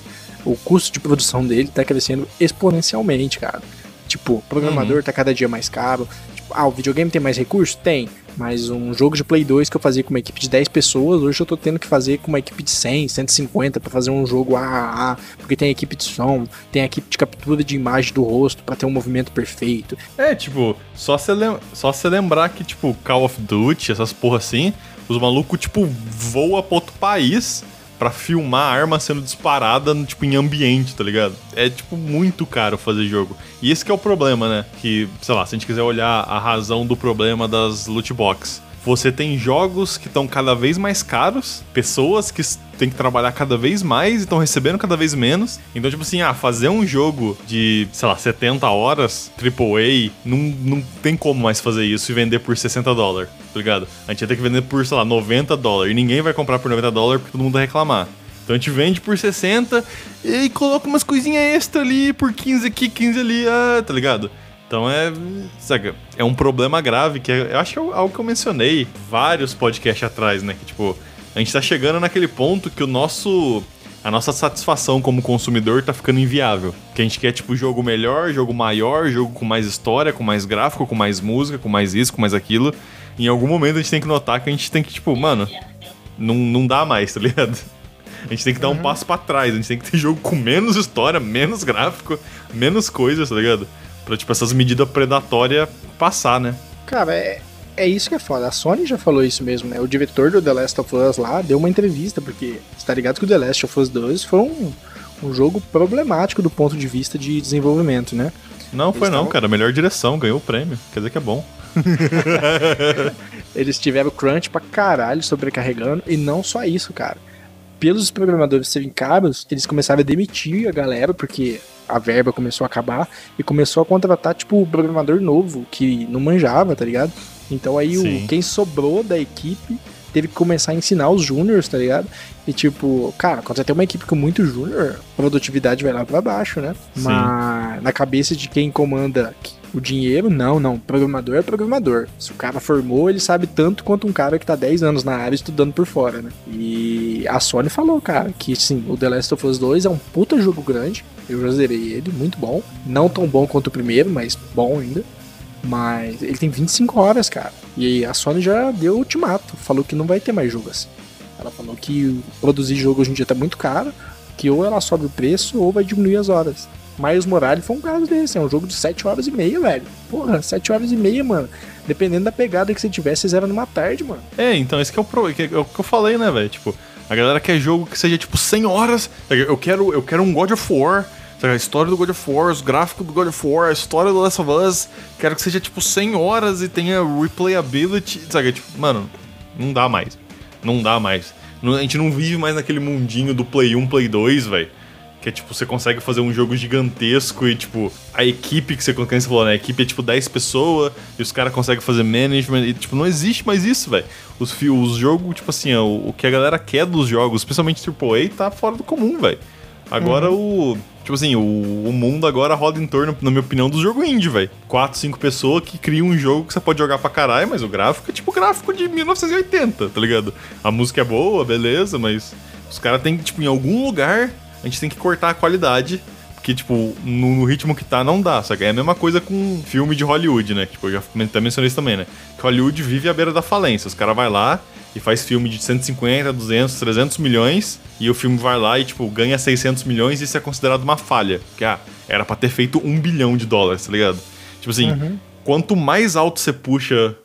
o 0.46 0.56
custo 0.56 0.94
de 0.94 1.00
produção 1.00 1.46
dele 1.46 1.70
tá 1.74 1.84
crescendo 1.84 2.28
exponencialmente, 2.40 3.40
cara. 3.40 3.62
Tipo, 4.08 4.36
o 4.36 4.42
programador 4.44 4.98
uhum. 4.98 5.04
tá 5.04 5.14
cada 5.14 5.34
dia 5.34 5.48
mais 5.48 5.70
caro. 5.70 6.08
Tipo, 6.44 6.54
ah, 6.54 6.68
o 6.68 6.72
videogame 6.72 7.10
tem 7.10 7.22
mais 7.22 7.38
recursos? 7.38 7.76
Tem. 7.76 8.10
Mas 8.36 8.70
um 8.70 8.94
jogo 8.94 9.16
de 9.16 9.24
Play 9.24 9.44
2 9.44 9.70
que 9.70 9.78
eu 9.78 9.82
fazia 9.82 10.04
com 10.04 10.10
uma 10.10 10.20
equipe 10.20 10.40
de 10.40 10.50
10 10.50 10.68
pessoas, 10.68 11.22
hoje 11.22 11.40
eu 11.40 11.46
tô 11.46 11.56
tendo 11.56 11.78
que 11.78 11.86
fazer 11.86 12.18
com 12.18 12.30
uma 12.30 12.40
equipe 12.40 12.64
de 12.64 12.72
100, 12.72 13.08
150 13.08 13.80
para 13.80 13.92
fazer 13.92 14.10
um 14.10 14.26
jogo 14.26 14.56
AAA, 14.56 15.18
porque 15.38 15.56
tem 15.56 15.70
equipe 15.70 15.96
de 15.96 16.04
som, 16.04 16.48
tem 16.72 16.84
equipe 16.84 17.08
de 17.10 17.18
captura 17.18 17.64
de 17.64 17.76
imagem 17.76 18.12
do 18.12 18.24
rosto 18.24 18.64
para 18.64 18.76
ter 18.76 18.88
um 18.88 18.92
movimento 18.92 19.32
perfeito. 19.32 19.96
É, 20.18 20.34
tipo, 20.34 20.76
só 20.96 21.16
você 21.16 21.32
lem 21.32 21.58
só 21.74 21.94
lembrar 22.06 22.50
que, 22.50 22.64
tipo, 22.64 22.98
Call 23.04 23.24
of 23.24 23.40
Duty, 23.40 23.92
essas 23.92 24.12
porra 24.12 24.38
assim, 24.38 24.74
os 25.08 25.20
malucos, 25.20 25.60
tipo, 25.60 25.86
voa 25.86 26.64
pra 26.64 26.76
outro 26.76 26.94
país 27.00 27.64
para 27.98 28.12
filmar 28.12 28.74
a 28.74 28.80
arma 28.80 29.00
sendo 29.00 29.22
disparada, 29.22 29.96
tipo, 30.06 30.26
em 30.26 30.36
ambiente, 30.36 30.96
tá 30.96 31.04
ligado? 31.04 31.36
É, 31.56 31.70
tipo, 31.70 31.96
muito 31.96 32.46
caro 32.46 32.78
fazer 32.78 33.06
jogo. 33.06 33.36
E 33.62 33.72
esse 33.72 33.90
é 33.90 33.94
o 33.94 33.98
problema, 33.98 34.50
né? 34.50 34.66
Que, 34.82 35.08
sei 35.22 35.36
lá, 35.36 35.46
se 35.46 35.56
a 35.56 35.58
gente 35.58 35.66
quiser 35.66 35.82
olhar 35.82 36.22
a 36.22 36.40
razão 36.40 36.86
do 36.86 36.96
problema 36.96 37.48
das 37.48 37.88
loot 37.88 38.14
box. 38.14 38.62
Você 38.86 39.14
tem 39.14 39.38
jogos 39.38 39.98
que 39.98 40.08
estão 40.08 40.28
cada 40.28 40.54
vez 40.54 40.78
mais 40.78 41.02
caros, 41.02 41.64
pessoas 41.74 42.32
que 42.32 42.42
têm 42.78 42.90
que 42.90 42.96
trabalhar 42.96 43.32
cada 43.32 43.58
vez 43.58 43.82
mais 43.82 44.20
e 44.20 44.24
estão 44.24 44.38
recebendo 44.40 44.78
cada 44.78 44.98
vez 44.98 45.14
menos. 45.14 45.58
Então, 45.74 45.90
tipo 45.90 46.04
assim, 46.04 46.22
ah, 46.22 46.34
fazer 46.34 46.68
um 46.68 46.86
jogo 46.86 47.38
de, 47.48 47.88
sei 47.94 48.10
lá, 48.10 48.18
70 48.18 48.70
horas, 48.70 49.32
AAA, 49.42 50.12
não, 50.26 50.38
não 50.38 50.84
tem 51.02 51.16
como 51.16 51.42
mais 51.42 51.62
fazer 51.62 51.86
isso 51.86 52.12
e 52.12 52.16
vender 52.16 52.40
por 52.40 52.58
60 52.58 52.94
dólares, 52.94 53.30
tá 53.54 53.60
ligado? 53.60 53.88
A 54.08 54.12
gente 54.12 54.22
ia 54.22 54.28
ter 54.28 54.36
que 54.36 54.42
vender 54.42 54.64
por, 54.64 54.86
sei 54.86 54.98
lá, 54.98 55.06
90 55.06 55.56
dólares. 55.56 55.92
E 55.92 55.94
ninguém 55.94 56.22
vai 56.22 56.34
comprar 56.34 56.60
por 56.60 56.70
90 56.70 56.92
dólares 56.92 57.22
porque 57.22 57.32
todo 57.32 57.44
mundo 57.44 57.54
vai 57.54 57.66
reclamar. 57.66 58.08
Então 58.44 58.56
a 58.56 58.58
gente 58.58 58.70
vende 58.70 59.00
por 59.00 59.18
60 59.18 59.84
e 60.24 60.50
coloca 60.50 60.88
umas 60.88 61.04
coisinhas 61.04 61.56
extra 61.56 61.82
ali 61.82 62.12
por 62.12 62.34
15 62.34 62.68
aqui, 62.68 62.90
15 62.90 63.20
ali, 63.20 63.48
ah, 63.48 63.82
tá 63.86 63.94
ligado? 63.94 64.30
Então 64.68 64.90
é. 64.90 65.14
Saca, 65.60 65.96
é 66.18 66.24
um 66.24 66.34
problema 66.34 66.82
grave 66.82 67.20
que 67.20 67.32
é, 67.32 67.54
eu 67.54 67.60
acho 67.60 67.74
que 67.74 67.80
é 67.80 67.82
algo 67.82 68.14
que 68.14 68.20
eu 68.20 68.26
mencionei 68.26 68.88
vários 69.10 69.54
podcasts 69.54 70.04
atrás, 70.04 70.44
né? 70.44 70.56
Que 70.60 70.66
tipo, 70.66 70.98
a 71.36 71.40
gente 71.40 71.54
tá 71.54 71.62
chegando 71.62 72.00
naquele 72.00 72.28
ponto 72.28 72.70
que 72.70 72.84
o 72.84 72.88
nosso. 72.88 73.64
A 74.04 74.12
nossa 74.12 74.34
satisfação 74.34 75.02
como 75.02 75.22
consumidor 75.22 75.82
tá 75.82 75.94
ficando 75.94 76.20
inviável. 76.20 76.76
Que 76.94 77.02
a 77.02 77.06
gente 77.06 77.20
quer, 77.20 77.32
tipo, 77.32 77.56
jogo 77.56 77.82
melhor, 77.82 78.34
jogo 78.34 78.54
maior, 78.54 79.08
jogo 79.08 79.32
com 79.32 79.46
mais 79.46 79.66
história, 79.66 80.12
com 80.12 80.24
mais 80.24 80.44
gráfico, 80.44 80.86
com 80.86 80.94
mais 80.94 81.22
música, 81.22 81.58
com 81.58 81.70
mais 81.70 81.96
isso, 81.96 82.12
com 82.12 82.20
mais 82.20 82.34
aquilo. 82.34 82.74
em 83.18 83.28
algum 83.28 83.48
momento 83.48 83.76
a 83.76 83.82
gente 83.82 83.92
tem 83.92 84.02
que 84.02 84.08
notar 84.08 84.42
que 84.42 84.50
a 84.50 84.52
gente 84.52 84.70
tem 84.70 84.84
que, 84.84 84.92
tipo, 84.92 85.16
mano, 85.16 85.48
não, 86.18 86.36
não 86.36 86.68
dá 86.68 86.84
mais, 86.84 87.14
tá 87.14 87.20
ligado? 87.22 87.58
A 88.26 88.30
gente 88.30 88.44
tem 88.44 88.54
que 88.54 88.60
dar 88.60 88.70
um 88.70 88.74
uhum. 88.74 88.82
passo 88.82 89.06
para 89.06 89.18
trás, 89.18 89.54
a 89.54 89.56
gente 89.56 89.68
tem 89.68 89.78
que 89.78 89.90
ter 89.90 89.98
jogo 89.98 90.20
com 90.22 90.36
menos 90.36 90.76
história, 90.76 91.20
menos 91.20 91.64
gráfico, 91.64 92.20
menos 92.54 92.90
coisas, 92.90 93.30
tá 93.30 93.36
ligado? 93.36 93.68
Pra, 94.06 94.18
tipo, 94.18 94.32
essas 94.32 94.52
medidas 94.52 94.88
predatórias 94.90 95.70
passar, 95.98 96.40
né? 96.40 96.56
Cara, 96.86 97.14
é, 97.14 97.42
é 97.76 97.88
isso 97.88 98.10
que 98.10 98.16
é 98.16 98.20
foda. 98.20 98.48
A 98.48 98.52
Sony 98.52 98.86
já 98.86 98.98
falou 98.98 99.24
isso 99.24 99.44
mesmo, 99.44 99.70
né? 99.70 99.80
O 99.80 99.88
diretor 99.88 100.32
do 100.32 100.42
The 100.42 100.54
Last 100.54 100.80
of 100.80 100.96
Us 100.96 101.18
lá 101.18 101.42
deu 101.42 101.58
uma 101.58 101.70
entrevista, 101.70 102.22
porque 102.22 102.60
você 102.78 102.86
tá 102.86 102.94
ligado 102.94 103.20
que 103.20 103.26
o 103.26 103.28
The 103.28 103.38
Last 103.38 103.66
of 103.66 103.80
Us 103.80 103.90
2 103.90 104.24
foi 104.24 104.40
um, 104.40 104.72
um 105.24 105.34
jogo 105.34 105.62
problemático 105.72 106.42
do 106.42 106.50
ponto 106.50 106.76
de 106.76 106.88
vista 106.88 107.18
de 107.18 107.40
desenvolvimento, 107.42 108.16
né? 108.16 108.32
Não, 108.72 108.90
Eles 108.90 108.98
foi 108.98 109.10
tavam... 109.10 109.24
não, 109.24 109.32
cara. 109.32 109.48
Melhor 109.48 109.72
direção, 109.72 110.18
ganhou 110.18 110.38
o 110.38 110.42
prêmio. 110.42 110.78
Quer 110.94 111.00
dizer 111.00 111.10
que 111.10 111.18
é 111.18 111.22
bom. 111.22 111.46
Eles 113.56 113.80
tiveram 113.80 114.10
crunch 114.10 114.50
pra 114.50 114.62
caralho 114.62 115.24
sobrecarregando, 115.24 116.04
e 116.08 116.18
não 116.18 116.44
só 116.44 116.64
isso, 116.64 116.94
cara. 116.94 117.18
Pelos 117.80 118.10
programadores 118.10 118.70
serem 118.70 118.90
caros, 118.90 119.46
eles 119.52 119.66
começaram 119.66 120.00
a 120.00 120.04
demitir 120.04 120.70
a 120.70 120.72
galera, 120.72 121.14
porque 121.14 121.60
a 121.88 122.00
verba 122.00 122.32
começou 122.32 122.64
a 122.64 122.68
acabar 122.68 123.10
e 123.38 123.44
começou 123.44 123.84
a 123.84 123.86
contratar, 123.86 124.34
tipo, 124.34 124.62
o 124.62 124.66
programador 124.66 125.20
novo, 125.20 125.66
que 125.70 126.06
não 126.10 126.20
manjava, 126.20 126.76
tá 126.76 126.86
ligado? 126.86 127.12
Então 127.52 127.78
aí 127.78 127.98
o, 127.98 128.28
quem 128.28 128.42
sobrou 128.42 129.04
da 129.04 129.18
equipe 129.18 129.78
teve 130.14 130.28
que 130.28 130.34
começar 130.34 130.72
a 130.72 130.76
ensinar 130.76 131.10
os 131.10 131.24
júniors, 131.24 131.68
tá 131.68 131.78
ligado? 131.78 132.08
E 132.48 132.54
tipo, 132.54 133.14
cara, 133.18 133.42
quando 133.42 133.58
você 133.58 133.64
tem 133.64 133.74
uma 133.74 133.84
equipe 133.84 134.06
com 134.06 134.16
muito 134.16 134.46
júnior, 134.46 135.00
a 135.00 135.16
produtividade 135.16 135.84
vai 135.84 135.92
lá 135.92 136.06
pra 136.06 136.22
baixo, 136.22 136.62
né? 136.62 136.76
Sim. 136.96 137.02
Mas 137.02 137.82
na 137.82 137.92
cabeça 137.92 138.36
de 138.36 138.48
quem 138.48 138.70
comanda 138.70 139.36
o 139.74 139.82
dinheiro, 139.82 140.30
não, 140.30 140.60
não. 140.60 140.78
Programador 140.78 141.36
é 141.36 141.42
programador. 141.42 142.08
Se 142.20 142.32
o 142.32 142.36
cara 142.36 142.60
formou, 142.60 143.10
ele 143.10 143.20
sabe 143.20 143.48
tanto 143.48 143.84
quanto 143.84 144.06
um 144.06 144.14
cara 144.14 144.38
que 144.38 144.46
tá 144.46 144.56
10 144.56 144.84
anos 144.84 145.04
na 145.04 145.16
área 145.16 145.34
estudando 145.34 145.74
por 145.74 145.86
fora, 145.86 146.22
né? 146.22 146.30
E 146.48 147.26
a 147.28 147.40
Sony 147.40 147.70
falou, 147.70 148.00
cara, 148.00 148.32
que 148.38 148.56
sim, 148.56 148.86
o 148.88 148.96
The 148.96 149.10
Last 149.10 149.34
of 149.34 149.48
Us 149.48 149.58
2 149.58 149.86
é 149.86 149.90
um 149.90 149.98
puta 149.98 150.40
jogo 150.40 150.62
grande. 150.62 151.04
Eu 151.28 151.42
já 151.42 151.52
zerei 151.52 151.94
ele, 151.94 152.12
muito 152.12 152.38
bom. 152.38 152.62
Não 152.86 153.10
tão 153.10 153.26
bom 153.26 153.48
quanto 153.48 153.68
o 153.68 153.72
primeiro, 153.72 154.10
mas 154.10 154.38
bom 154.54 154.80
ainda. 154.80 155.04
Mas 155.64 156.22
ele 156.22 156.38
tem 156.38 156.50
25 156.50 157.00
horas, 157.00 157.30
cara. 157.30 157.54
E 157.78 158.06
a 158.06 158.14
Sony 158.14 158.42
já 158.42 158.72
deu 158.72 158.98
ultimato, 158.98 159.56
falou 159.58 159.84
que 159.84 159.96
não 159.96 160.06
vai 160.06 160.20
ter 160.20 160.32
mais 160.32 160.52
jogo 160.52 160.70
assim. 160.70 160.90
Ela 161.40 161.50
falou 161.50 161.76
que 161.76 162.22
produzir 162.40 162.76
jogo 162.76 163.02
hoje 163.02 163.12
em 163.12 163.14
dia 163.14 163.26
tá 163.26 163.34
muito 163.34 163.58
caro, 163.58 163.94
que 164.38 164.50
ou 164.50 164.66
ela 164.66 164.82
sobe 164.82 165.06
o 165.06 165.10
preço 165.10 165.60
ou 165.60 165.72
vai 165.72 165.84
diminuir 165.84 166.18
as 166.18 166.30
horas. 166.30 166.68
Miles 166.98 167.26
Morales 167.26 167.66
foi 167.66 167.76
um 167.76 167.82
caso 167.82 168.06
desse, 168.06 168.38
é 168.38 168.42
um 168.42 168.50
jogo 168.50 168.68
de 168.68 168.74
7 168.74 169.08
horas 169.08 169.26
e 169.26 169.32
meia, 169.32 169.60
velho. 169.60 169.84
Porra, 170.10 170.42
7 170.42 170.72
horas 170.72 170.92
e 170.92 170.96
meia, 170.96 171.24
mano. 171.24 171.50
Dependendo 171.88 172.26
da 172.26 172.32
pegada 172.32 172.74
que 172.74 172.80
você 172.80 172.90
tivesse, 172.90 173.22
vocês 173.22 173.34
eram 173.34 173.48
numa 173.48 173.66
tarde, 173.66 174.04
mano. 174.04 174.22
É, 174.38 174.56
então, 174.56 174.80
esse 174.80 174.92
que 174.92 175.00
é 175.00 175.02
o, 175.02 175.34
que 175.34 175.44
é 175.44 175.58
o 175.58 175.66
que 175.66 175.80
eu 175.80 175.84
falei, 175.84 176.18
né, 176.18 176.30
velho? 176.30 176.50
Tipo, 176.50 176.76
a 177.10 177.16
galera 177.16 177.40
quer 177.40 177.60
jogo 177.60 177.86
que 177.86 177.98
seja 177.98 178.18
tipo 178.18 178.38
100 178.38 178.66
horas. 178.66 179.10
Eu 179.30 179.58
quero, 179.58 179.92
eu 179.92 180.02
quero 180.02 180.22
um 180.24 180.34
God 180.34 180.52
of 180.52 180.74
War. 180.74 181.06
A 181.44 181.56
história 181.56 181.90
do 181.90 181.98
God 181.98 182.10
of 182.10 182.32
War, 182.32 182.52
os 182.52 182.62
gráficos 182.62 183.06
do 183.06 183.12
God 183.12 183.28
of 183.28 183.46
War, 183.46 183.70
a 183.70 183.74
história 183.74 184.12
do 184.12 184.20
Last 184.20 184.42
of 184.42 184.50
Us. 184.50 184.88
Quero 185.20 185.36
que 185.36 185.42
seja 185.42 185.60
tipo 185.60 185.82
100 185.82 186.16
horas 186.16 186.62
e 186.62 186.70
tenha 186.70 187.02
replayability. 187.04 188.22
Sabe? 188.30 188.54
Tipo, 188.54 188.80
mano, 188.80 189.10
não 189.58 189.74
dá 189.74 189.90
mais. 189.90 190.18
Não 190.64 190.82
dá 190.82 191.00
mais. 191.00 191.34
A 191.62 191.82
gente 191.82 191.98
não 191.98 192.12
vive 192.12 192.38
mais 192.38 192.56
naquele 192.56 192.80
mundinho 192.80 193.34
do 193.34 193.44
Play 193.44 193.76
1, 193.76 193.88
Play 193.88 194.08
2, 194.08 194.48
velho 194.48 194.70
que 195.24 195.30
é 195.30 195.32
tipo, 195.32 195.54
você 195.54 195.66
consegue 195.66 196.02
fazer 196.02 196.20
um 196.20 196.34
jogo 196.34 196.54
gigantesco 196.54 197.48
e, 197.48 197.56
tipo, 197.56 197.90
a 198.14 198.26
equipe 198.26 198.76
que 198.76 198.84
você, 198.84 198.94
que 198.94 199.00
você 199.00 199.22
falou, 199.22 199.46
né? 199.46 199.52
A 199.52 199.56
equipe 199.56 199.82
é 199.82 199.86
tipo 199.86 200.02
10 200.02 200.28
pessoas 200.28 200.92
e 201.18 201.22
os 201.22 201.32
caras 201.32 201.54
conseguem 201.54 201.82
fazer 201.82 202.04
management 202.04 202.66
e, 202.66 202.74
tipo, 202.74 202.94
não 202.94 203.08
existe 203.08 203.48
mais 203.48 203.64
isso, 203.64 203.90
velho. 203.90 204.04
Os, 204.38 204.54
os 204.62 204.98
jogos, 204.98 205.34
tipo 205.34 205.50
assim, 205.50 205.74
o, 205.76 206.10
o, 206.10 206.14
que 206.14 206.28
a 206.28 206.30
galera 206.30 206.60
quer 206.60 206.86
dos 206.86 207.08
jogos, 207.08 207.40
especialmente 207.40 207.82
AAA, 207.90 208.36
tá 208.36 208.52
fora 208.52 208.76
do 208.76 208.84
comum, 208.84 209.18
velho. 209.18 209.40
Agora 209.90 210.30
uhum. 210.30 210.74
o. 210.74 210.78
Tipo 211.04 211.16
assim, 211.16 211.36
o, 211.36 211.42
o, 211.42 211.92
mundo 211.92 212.26
agora 212.26 212.56
roda 212.56 212.82
em 212.82 212.88
torno, 212.88 213.16
na 213.22 213.30
minha 213.30 213.42
opinião, 213.42 213.70
do 213.70 213.82
jogo 213.82 214.04
indie, 214.04 214.30
velho. 214.30 214.50
Quatro, 214.70 214.98
cinco 214.98 215.20
pessoas 215.20 215.64
que 215.64 215.78
criam 215.78 216.08
um 216.08 216.18
jogo 216.18 216.46
que 216.46 216.54
você 216.54 216.62
pode 216.62 216.80
jogar 216.80 216.98
pra 216.98 217.10
caralho, 217.10 217.50
mas 217.50 217.62
o 217.62 217.68
gráfico 217.68 218.10
é 218.10 218.14
tipo 218.14 218.32
gráfico 218.32 218.74
de 218.74 218.88
1980, 218.88 219.90
tá 219.90 220.00
ligado? 220.00 220.34
A 220.64 220.72
música 220.72 221.02
é 221.02 221.04
boa, 221.04 221.44
beleza, 221.44 222.00
mas 222.00 222.34
os 222.72 222.80
caras 222.80 223.02
têm, 223.02 223.18
tipo, 223.18 223.42
em 223.42 223.46
algum 223.46 223.86
lugar 223.86 224.32
a 224.64 224.66
gente 224.66 224.80
tem 224.80 224.90
que 224.90 224.96
cortar 224.96 225.32
a 225.32 225.34
qualidade. 225.34 226.02
Porque, 226.36 226.54
tipo, 226.54 226.94
no, 227.06 227.36
no, 227.38 227.46
ritmo 227.46 227.74
que 227.74 227.86
tá, 227.86 228.04
não 228.04 228.22
dá. 228.22 228.42
Que 228.42 228.66
é 228.66 228.70
a 228.70 228.74
mesma 228.74 228.94
coisa 228.94 229.22
com 229.22 229.62
filme 229.66 229.96
de 229.96 230.04
Hollywood, 230.04 230.54
né? 230.54 230.66
Tipo, 230.66 230.88
eu 230.88 230.94
já 230.94 231.04
até 231.24 231.40
mencionei 231.40 231.68
isso 231.68 231.76
também, 231.76 231.96
né? 231.96 232.06
Que 232.36 232.44
Hollywood 232.44 232.84
vive 232.84 233.08
à 233.08 233.14
beira 233.14 233.32
da 233.32 233.42
falência. 233.42 233.88
Os 233.88 233.94
caras 233.94 234.14
vai 234.14 234.30
lá 234.30 234.60
e 234.96 235.00
faz 235.00 235.24
filme 235.24 235.50
de 235.50 235.62
150, 235.62 236.32
200, 236.32 236.76
300 236.76 237.18
milhões. 237.18 237.80
E 238.00 238.10
o 238.10 238.14
filme 238.14 238.38
vai 238.38 238.58
lá 238.58 238.78
e, 238.80 238.86
tipo, 238.86 239.08
ganha 239.10 239.38
600 239.38 239.84
milhões 239.84 240.22
e 240.22 240.26
isso 240.26 240.38
é 240.38 240.40
considerado 240.40 240.84
uma 240.84 240.98
falha. 240.98 241.42
Que, 241.58 241.66
ah, 241.66 241.80
era 242.08 242.24
pra 242.24 242.36
ter 242.36 242.50
feito 242.50 242.82
um 242.86 243.00
bilhão 243.00 243.36
de 243.36 243.46
dólares, 243.46 243.86
tá 243.86 243.92
ligado? 243.92 244.20
Tipo 244.60 244.72
assim, 244.72 244.92
uhum. 244.92 245.18
quanto 245.44 245.76
mais 245.76 246.16
alto 246.16 246.40
você 246.40 246.54
puxa 246.54 247.16